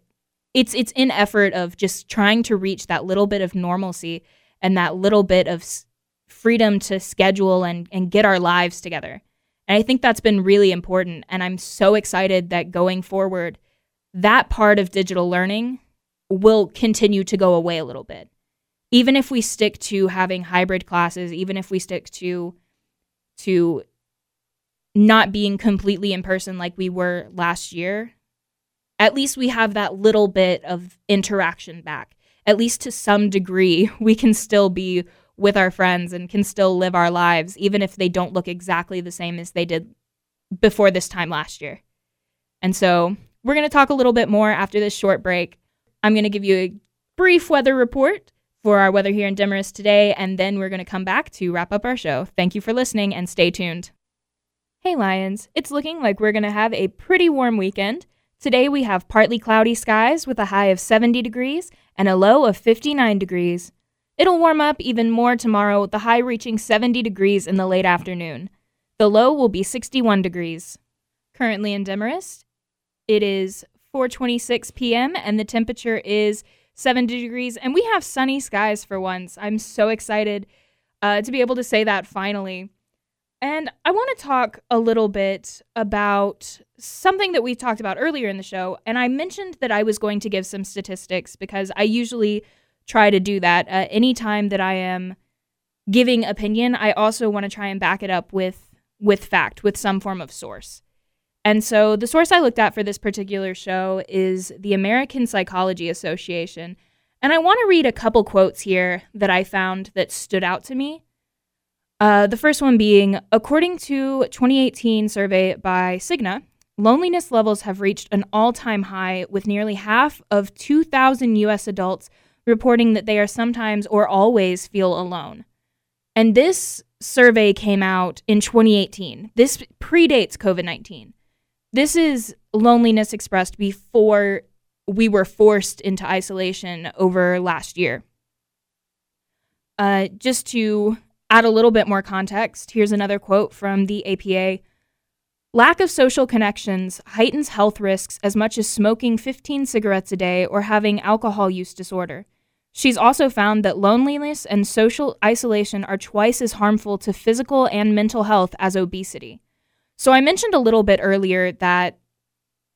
it's 0.53 0.73
it's 0.73 0.91
in 0.95 1.11
effort 1.11 1.53
of 1.53 1.77
just 1.77 2.09
trying 2.09 2.43
to 2.43 2.55
reach 2.55 2.87
that 2.87 3.05
little 3.05 3.27
bit 3.27 3.41
of 3.41 3.55
normalcy 3.55 4.23
and 4.61 4.77
that 4.77 4.95
little 4.95 5.23
bit 5.23 5.47
of 5.47 5.65
freedom 6.27 6.79
to 6.79 6.99
schedule 6.99 7.63
and 7.63 7.87
and 7.91 8.11
get 8.11 8.25
our 8.25 8.39
lives 8.39 8.81
together. 8.81 9.21
And 9.67 9.77
I 9.77 9.81
think 9.81 10.01
that's 10.01 10.19
been 10.19 10.43
really 10.43 10.71
important. 10.71 11.25
And 11.29 11.41
I'm 11.41 11.57
so 11.57 11.95
excited 11.95 12.51
that 12.51 12.71
going 12.71 13.01
forward, 13.01 13.57
that 14.13 14.49
part 14.49 14.77
of 14.77 14.91
digital 14.91 15.29
learning 15.29 15.79
will 16.29 16.67
continue 16.67 17.23
to 17.23 17.37
go 17.37 17.53
away 17.53 17.77
a 17.77 17.85
little 17.85 18.03
bit 18.03 18.29
even 18.95 19.17
if 19.17 19.29
we 19.29 19.41
stick 19.41 19.77
to 19.77 20.07
having 20.07 20.45
hybrid 20.45 20.85
classes, 20.85 21.33
even 21.33 21.57
if 21.57 21.69
we 21.69 21.79
stick 21.79 22.09
to 22.11 22.55
to 23.39 23.83
not 24.95 25.33
being 25.33 25.57
completely 25.57 26.13
in 26.13 26.23
person 26.23 26.57
like 26.57 26.77
we 26.77 26.87
were 26.87 27.27
last 27.33 27.73
year, 27.73 28.13
at 28.97 29.13
least 29.13 29.35
we 29.35 29.49
have 29.49 29.73
that 29.73 29.95
little 29.95 30.29
bit 30.29 30.63
of 30.63 30.97
interaction 31.09 31.81
back. 31.81 32.15
At 32.45 32.55
least 32.55 32.79
to 32.81 32.91
some 32.91 33.29
degree, 33.29 33.91
we 33.99 34.15
can 34.15 34.33
still 34.33 34.69
be 34.69 35.03
with 35.35 35.57
our 35.57 35.71
friends 35.71 36.13
and 36.13 36.29
can 36.29 36.45
still 36.45 36.77
live 36.77 36.95
our 36.95 37.11
lives, 37.11 37.57
even 37.57 37.81
if 37.81 37.97
they 37.97 38.07
don't 38.07 38.31
look 38.31 38.47
exactly 38.47 39.01
the 39.01 39.11
same 39.11 39.39
as 39.39 39.51
they 39.51 39.65
did 39.65 39.93
before 40.61 40.89
this 40.89 41.09
time 41.09 41.29
last 41.29 41.59
year. 41.59 41.81
And 42.61 42.73
so 42.73 43.17
we're 43.43 43.55
going 43.55 43.65
to 43.65 43.69
talk 43.69 43.89
a 43.89 43.93
little 43.93 44.13
bit 44.13 44.29
more 44.29 44.51
after 44.51 44.79
this 44.79 44.95
short 44.95 45.21
break. 45.21 45.59
I'm 46.01 46.13
going 46.13 46.23
to 46.23 46.29
give 46.29 46.45
you 46.45 46.55
a 46.55 46.73
brief 47.17 47.49
weather 47.49 47.75
report 47.75 48.31
for 48.65 48.79
our 48.79 48.89
weather 48.89 49.11
here 49.11 49.27
in 49.27 49.35
Demorest 49.35 49.75
today, 49.75 50.11
and 50.15 50.39
then 50.39 50.57
we're 50.57 50.69
going 50.69 50.79
to 50.79 50.83
come 50.83 51.05
back 51.05 51.29
to 51.29 51.51
wrap 51.51 51.71
up 51.71 51.85
our 51.85 51.95
show. 51.95 52.25
Thank 52.35 52.55
you 52.55 52.61
for 52.61 52.73
listening 52.73 53.13
and 53.13 53.29
stay 53.29 53.51
tuned. 53.51 53.91
Hey, 54.79 54.95
Lions. 54.95 55.49
It's 55.53 55.69
looking 55.69 56.01
like 56.01 56.19
we're 56.19 56.31
going 56.31 56.41
to 56.41 56.49
have 56.49 56.73
a 56.73 56.87
pretty 56.87 57.29
warm 57.29 57.57
weekend. 57.57 58.07
Today 58.39 58.67
we 58.67 58.81
have 58.81 59.07
partly 59.07 59.37
cloudy 59.37 59.75
skies 59.75 60.25
with 60.25 60.39
a 60.39 60.45
high 60.45 60.65
of 60.65 60.79
70 60.79 61.21
degrees 61.21 61.69
and 61.95 62.09
a 62.09 62.15
low 62.15 62.45
of 62.45 62.57
59 62.57 63.19
degrees. 63.19 63.71
It'll 64.17 64.39
warm 64.39 64.59
up 64.59 64.77
even 64.79 65.11
more 65.11 65.35
tomorrow 65.35 65.81
with 65.81 65.91
the 65.91 65.99
high 65.99 66.17
reaching 66.17 66.57
70 66.57 67.03
degrees 67.03 67.45
in 67.45 67.57
the 67.57 67.67
late 67.67 67.85
afternoon. 67.85 68.49
The 68.97 69.11
low 69.11 69.31
will 69.31 69.49
be 69.49 69.61
61 69.61 70.23
degrees. 70.23 70.79
Currently 71.35 71.71
in 71.71 71.83
Demorest, 71.83 72.45
it 73.07 73.21
is 73.21 73.63
4:26 73.93 74.73
p.m. 74.73 75.13
and 75.15 75.39
the 75.39 75.45
temperature 75.45 75.97
is 75.97 76.43
70 76.75 77.19
degrees 77.21 77.57
and 77.57 77.73
we 77.73 77.83
have 77.83 78.03
sunny 78.03 78.39
skies 78.39 78.85
for 78.85 78.99
once. 78.99 79.37
I'm 79.41 79.57
so 79.57 79.89
excited 79.89 80.45
uh, 81.01 81.21
to 81.21 81.31
be 81.31 81.41
able 81.41 81.55
to 81.55 81.63
say 81.63 81.83
that 81.83 82.05
finally. 82.05 82.69
And 83.41 83.69
I 83.83 83.91
want 83.91 84.17
to 84.17 84.23
talk 84.23 84.59
a 84.69 84.79
little 84.79 85.07
bit 85.07 85.61
about 85.75 86.59
something 86.77 87.31
that 87.33 87.43
we 87.43 87.55
talked 87.55 87.79
about 87.79 87.97
earlier 87.99 88.27
in 88.27 88.37
the 88.37 88.43
show. 88.43 88.77
And 88.85 88.97
I 88.97 89.07
mentioned 89.07 89.57
that 89.61 89.71
I 89.71 89.83
was 89.83 89.97
going 89.97 90.19
to 90.21 90.29
give 90.29 90.45
some 90.45 90.63
statistics 90.63 91.35
because 91.35 91.71
I 91.75 91.83
usually 91.83 92.43
try 92.87 93.09
to 93.09 93.19
do 93.19 93.39
that. 93.39 93.67
Uh, 93.67 93.87
anytime 93.89 94.49
that 94.49 94.61
I 94.61 94.73
am 94.73 95.15
giving 95.89 96.25
opinion, 96.25 96.75
I 96.75 96.91
also 96.93 97.29
want 97.29 97.43
to 97.43 97.49
try 97.49 97.67
and 97.67 97.79
back 97.79 98.03
it 98.03 98.09
up 98.09 98.33
with 98.33 98.61
with 98.99 99.25
fact, 99.25 99.61
with 99.61 99.75
some 99.75 99.99
form 99.99 100.21
of 100.21 100.31
source. 100.31 100.81
And 101.45 101.63
so 101.63 101.95
the 101.95 102.07
source 102.07 102.31
I 102.31 102.39
looked 102.39 102.57
at 102.57 102.73
for 102.73 102.81
this 102.81 102.97
particular 102.97 103.53
show 103.53 104.03
is 104.09 104.51
the 104.57 104.73
American 104.73 105.27
Psychology 105.27 105.89
Association. 105.89 106.75
And 107.21 107.31
I 107.31 107.37
want 107.37 107.59
to 107.61 107.67
read 107.69 107.85
a 107.85 107.91
couple 107.91 108.23
quotes 108.23 108.61
here 108.61 109.03
that 109.13 109.29
I 109.29 109.43
found 109.43 109.91
that 109.93 110.11
stood 110.11 110.43
out 110.43 110.63
to 110.65 110.75
me. 110.75 111.03
Uh, 111.99 112.25
the 112.25 112.35
first 112.35 112.63
one 112.63 112.77
being 112.77 113.19
according 113.31 113.77
to 113.77 114.25
2018 114.25 115.07
survey 115.07 115.55
by 115.55 115.97
Cigna, 115.97 116.41
loneliness 116.79 117.31
levels 117.31 117.61
have 117.61 117.79
reached 117.79 118.09
an 118.11 118.25
all-time 118.33 118.83
high 118.83 119.27
with 119.29 119.47
nearly 119.47 119.75
half 119.75 120.23
of 120.31 120.53
2,000 120.55 121.35
U.S. 121.37 121.67
adults 121.67 122.09
reporting 122.47 122.93
that 122.93 123.05
they 123.05 123.19
are 123.19 123.27
sometimes 123.27 123.85
or 123.87 124.07
always 124.07 124.67
feel 124.67 124.99
alone. 124.99 125.45
And 126.15 126.33
this 126.33 126.83
survey 126.99 127.53
came 127.53 127.83
out 127.83 128.23
in 128.27 128.41
2018. 128.41 129.31
This 129.35 129.57
predates 129.79 130.37
COVID 130.37 130.63
19. 130.63 131.13
This 131.75 131.97
is 131.97 132.33
loneliness 132.53 133.11
expressed 133.11 133.57
before 133.57 134.43
we 134.87 135.09
were 135.09 135.25
forced 135.25 135.81
into 135.81 136.07
isolation 136.09 136.89
over 136.95 137.37
last 137.41 137.77
year. 137.77 138.01
Uh, 139.77 140.07
just 140.17 140.45
to 140.47 140.97
add 141.29 141.43
a 141.43 141.49
little 141.49 141.71
bit 141.71 141.85
more 141.85 142.01
context, 142.01 142.71
here's 142.71 142.93
another 142.93 143.19
quote 143.19 143.51
from 143.53 143.87
the 143.87 144.07
APA 144.07 144.63
Lack 145.53 145.81
of 145.81 145.91
social 145.91 146.25
connections 146.25 147.01
heightens 147.07 147.49
health 147.49 147.81
risks 147.81 148.19
as 148.23 148.37
much 148.37 148.57
as 148.57 148.69
smoking 148.69 149.17
15 149.17 149.65
cigarettes 149.65 150.13
a 150.13 150.15
day 150.15 150.45
or 150.45 150.61
having 150.61 151.01
alcohol 151.01 151.49
use 151.49 151.73
disorder. 151.73 152.25
She's 152.71 152.95
also 152.95 153.29
found 153.29 153.65
that 153.65 153.77
loneliness 153.77 154.45
and 154.45 154.65
social 154.65 155.17
isolation 155.21 155.83
are 155.83 155.97
twice 155.97 156.41
as 156.41 156.53
harmful 156.53 156.97
to 156.99 157.11
physical 157.11 157.65
and 157.65 157.93
mental 157.93 158.23
health 158.23 158.55
as 158.59 158.77
obesity. 158.77 159.41
So, 159.97 160.11
I 160.11 160.21
mentioned 160.21 160.53
a 160.53 160.59
little 160.59 160.83
bit 160.83 160.99
earlier 161.01 161.51
that 161.53 161.97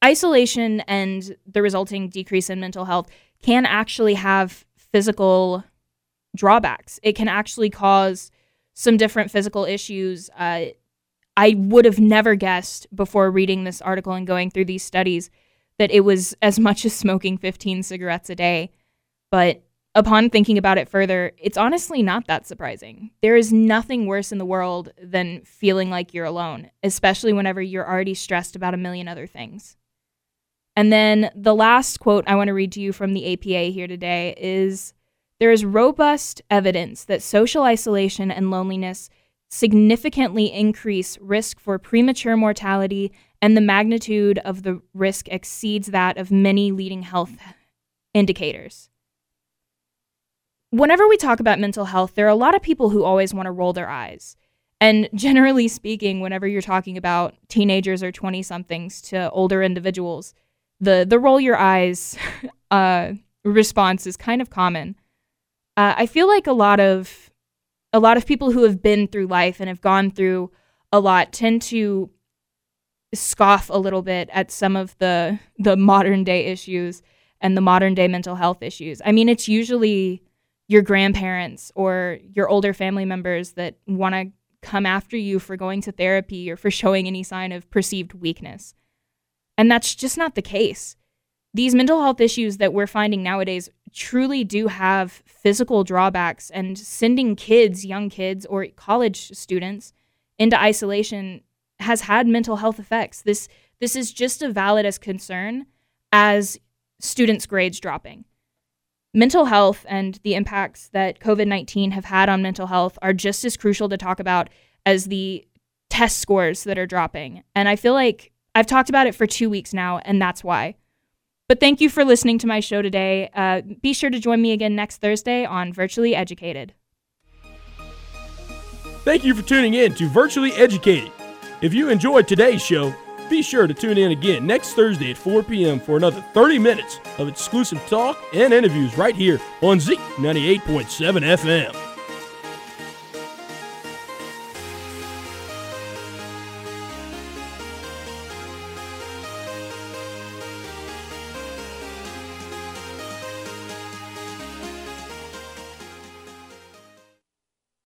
isolation 0.03 0.81
and 0.81 1.35
the 1.45 1.61
resulting 1.61 2.09
decrease 2.09 2.49
in 2.49 2.59
mental 2.59 2.85
health 2.85 3.09
can 3.41 3.65
actually 3.65 4.13
have 4.15 4.65
physical 4.77 5.63
drawbacks. 6.35 6.99
It 7.03 7.13
can 7.15 7.27
actually 7.27 7.69
cause 7.69 8.31
some 8.73 8.97
different 8.97 9.31
physical 9.31 9.65
issues. 9.65 10.29
Uh, 10.37 10.67
I 11.35 11.55
would 11.57 11.85
have 11.85 11.99
never 11.99 12.35
guessed 12.35 12.87
before 12.95 13.31
reading 13.31 13.63
this 13.63 13.81
article 13.81 14.13
and 14.13 14.27
going 14.27 14.51
through 14.51 14.65
these 14.65 14.83
studies 14.83 15.29
that 15.77 15.91
it 15.91 16.01
was 16.01 16.35
as 16.41 16.59
much 16.59 16.85
as 16.85 16.93
smoking 16.93 17.37
15 17.37 17.83
cigarettes 17.83 18.29
a 18.29 18.35
day. 18.35 18.71
But 19.31 19.63
upon 19.95 20.29
thinking 20.29 20.57
about 20.57 20.77
it 20.77 20.89
further, 20.89 21.31
it's 21.37 21.57
honestly 21.57 22.03
not 22.03 22.27
that 22.27 22.45
surprising. 22.45 23.11
There 23.21 23.35
is 23.35 23.51
nothing 23.51 24.05
worse 24.05 24.31
in 24.31 24.37
the 24.37 24.45
world 24.45 24.91
than 25.01 25.41
feeling 25.41 25.89
like 25.89 26.13
you're 26.13 26.25
alone, 26.25 26.69
especially 26.83 27.33
whenever 27.33 27.61
you're 27.61 27.87
already 27.87 28.13
stressed 28.13 28.55
about 28.55 28.73
a 28.73 28.77
million 28.77 29.07
other 29.07 29.27
things. 29.27 29.77
And 30.75 30.93
then 30.93 31.31
the 31.35 31.55
last 31.55 31.99
quote 31.99 32.23
I 32.27 32.35
want 32.35 32.47
to 32.47 32.53
read 32.53 32.71
to 32.73 32.81
you 32.81 32.93
from 32.93 33.13
the 33.13 33.33
APA 33.33 33.71
here 33.71 33.87
today 33.87 34.35
is 34.37 34.93
There 35.39 35.51
is 35.51 35.65
robust 35.65 36.41
evidence 36.49 37.03
that 37.05 37.21
social 37.21 37.63
isolation 37.63 38.31
and 38.31 38.51
loneliness 38.51 39.09
significantly 39.49 40.53
increase 40.53 41.17
risk 41.19 41.59
for 41.59 41.79
premature 41.79 42.37
mortality, 42.37 43.11
and 43.41 43.57
the 43.57 43.61
magnitude 43.61 44.37
of 44.39 44.61
the 44.61 44.79
risk 44.93 45.27
exceeds 45.29 45.87
that 45.87 46.17
of 46.17 46.29
many 46.29 46.71
leading 46.71 47.01
health 47.01 47.31
indicators 48.13 48.89
whenever 50.71 51.07
we 51.07 51.17
talk 51.17 51.39
about 51.39 51.59
mental 51.59 51.85
health, 51.85 52.15
there 52.15 52.25
are 52.25 52.29
a 52.29 52.35
lot 52.35 52.55
of 52.55 52.61
people 52.61 52.89
who 52.89 53.03
always 53.03 53.33
want 53.33 53.47
to 53.47 53.51
roll 53.51 53.73
their 53.73 53.89
eyes. 53.89 54.35
And 54.81 55.09
generally 55.15 55.67
speaking, 55.67 56.21
whenever 56.21 56.47
you're 56.47 56.61
talking 56.61 56.97
about 56.97 57.35
teenagers 57.47 58.03
or 58.03 58.11
20 58.11 58.41
somethings 58.43 59.01
to 59.03 59.29
older 59.31 59.63
individuals, 59.63 60.33
the, 60.79 61.05
the 61.07 61.19
roll 61.19 61.39
your 61.39 61.57
eyes 61.57 62.17
uh, 62.71 63.13
response 63.43 64.07
is 64.07 64.17
kind 64.17 64.41
of 64.41 64.49
common. 64.49 64.95
Uh, 65.77 65.93
I 65.97 66.05
feel 66.05 66.27
like 66.27 66.47
a 66.47 66.53
lot 66.53 66.79
of 66.79 67.29
a 67.91 67.99
lot 67.99 68.17
of 68.17 68.25
people 68.27 68.51
who 68.51 68.63
have 68.63 68.83
been 68.83 69.07
through 69.07 69.25
life 69.25 69.59
and 69.59 69.67
have 69.67 69.81
gone 69.81 70.11
through 70.11 70.51
a 70.91 70.99
lot 70.99 71.33
tend 71.33 71.59
to 71.59 72.11
scoff 73.15 73.71
a 73.71 73.77
little 73.77 74.03
bit 74.03 74.29
at 74.31 74.51
some 74.51 74.75
of 74.75 74.95
the 74.99 75.39
the 75.57 75.75
modern 75.75 76.23
day 76.23 76.45
issues 76.45 77.01
and 77.41 77.57
the 77.57 77.61
modern 77.61 77.95
day 77.95 78.07
mental 78.07 78.35
health 78.35 78.61
issues. 78.61 79.01
I 79.05 79.11
mean, 79.11 79.29
it's 79.29 79.47
usually 79.47 80.21
your 80.69 80.83
grandparents 80.83 81.71
or 81.75 82.19
your 82.31 82.47
older 82.47 82.73
family 82.73 83.03
members 83.03 83.53
that 83.53 83.75
want 83.87 84.13
to 84.13 84.31
come 84.61 84.85
after 84.85 85.17
you 85.17 85.39
for 85.39 85.57
going 85.57 85.81
to 85.81 85.91
therapy 85.91 86.49
or 86.49 86.55
for 86.55 86.69
showing 86.69 87.07
any 87.07 87.23
sign 87.23 87.51
of 87.51 87.69
perceived 87.71 88.13
weakness. 88.13 88.75
And 89.57 89.69
that's 89.69 89.95
just 89.95 90.17
not 90.17 90.35
the 90.35 90.41
case. 90.43 90.95
These 91.55 91.73
mental 91.73 92.01
health 92.01 92.21
issues 92.21 92.57
that 92.57 92.71
we're 92.71 92.87
finding 92.87 93.23
nowadays 93.23 93.67
truly 93.91 94.43
do 94.43 94.67
have 94.67 95.23
physical 95.25 95.83
drawbacks, 95.83 96.51
and 96.51 96.77
sending 96.77 97.35
kids, 97.35 97.83
young 97.83 98.07
kids, 98.07 98.45
or 98.45 98.67
college 98.75 99.31
students 99.31 99.91
into 100.37 100.61
isolation 100.61 101.41
has 101.79 102.01
had 102.01 102.27
mental 102.27 102.57
health 102.57 102.77
effects. 102.77 103.23
This, 103.23 103.47
this 103.81 103.95
is 103.95 104.13
just 104.13 104.43
as 104.43 104.53
valid 104.53 104.85
as 104.85 104.99
concern 104.99 105.65
as 106.11 106.59
students' 106.99 107.47
grades 107.47 107.79
dropping 107.79 108.25
mental 109.13 109.45
health 109.45 109.85
and 109.89 110.19
the 110.23 110.35
impacts 110.35 110.89
that 110.89 111.19
COVID 111.19 111.47
19 111.47 111.91
have 111.91 112.05
had 112.05 112.29
on 112.29 112.41
mental 112.41 112.67
health 112.67 112.97
are 113.01 113.13
just 113.13 113.43
as 113.45 113.57
crucial 113.57 113.89
to 113.89 113.97
talk 113.97 114.19
about 114.19 114.49
as 114.85 115.05
the 115.05 115.45
test 115.89 116.19
scores 116.19 116.63
that 116.63 116.77
are 116.77 116.85
dropping. 116.85 117.43
And 117.55 117.67
I 117.67 117.75
feel 117.75 117.93
like 117.93 118.31
I've 118.55 118.67
talked 118.67 118.89
about 118.89 119.07
it 119.07 119.15
for 119.15 119.27
two 119.27 119.49
weeks 119.49 119.73
now, 119.73 119.99
and 119.99 120.21
that's 120.21 120.43
why. 120.43 120.75
But 121.47 121.59
thank 121.59 121.81
you 121.81 121.89
for 121.89 122.05
listening 122.05 122.37
to 122.39 122.47
my 122.47 122.59
show 122.59 122.81
today. 122.81 123.29
Uh, 123.33 123.61
be 123.81 123.93
sure 123.93 124.11
to 124.11 124.19
join 124.19 124.41
me 124.41 124.51
again 124.51 124.75
next 124.75 124.97
Thursday 124.97 125.45
on 125.45 125.73
Virtually 125.73 126.15
Educated. 126.15 126.73
Thank 129.03 129.23
you 129.23 129.33
for 129.33 129.41
tuning 129.41 129.73
in 129.73 129.95
to 129.95 130.07
Virtually 130.07 130.51
Educated. 130.53 131.11
If 131.61 131.73
you 131.73 131.89
enjoyed 131.89 132.27
today's 132.27 132.61
show, 132.61 132.93
be 133.29 133.41
sure 133.41 133.67
to 133.67 133.73
tune 133.73 133.97
in 133.97 134.11
again 134.11 134.45
next 134.45 134.73
Thursday 134.73 135.11
at 135.11 135.17
4 135.17 135.43
p.m. 135.43 135.79
for 135.79 135.97
another 135.97 136.21
30 136.33 136.59
minutes 136.59 136.99
of 137.17 137.27
exclusive 137.27 137.79
talk 137.87 138.17
and 138.33 138.53
interviews 138.53 138.97
right 138.97 139.15
here 139.15 139.39
on 139.61 139.79
Z 139.79 139.95
98.7 139.95 141.21
FM. 141.37 141.88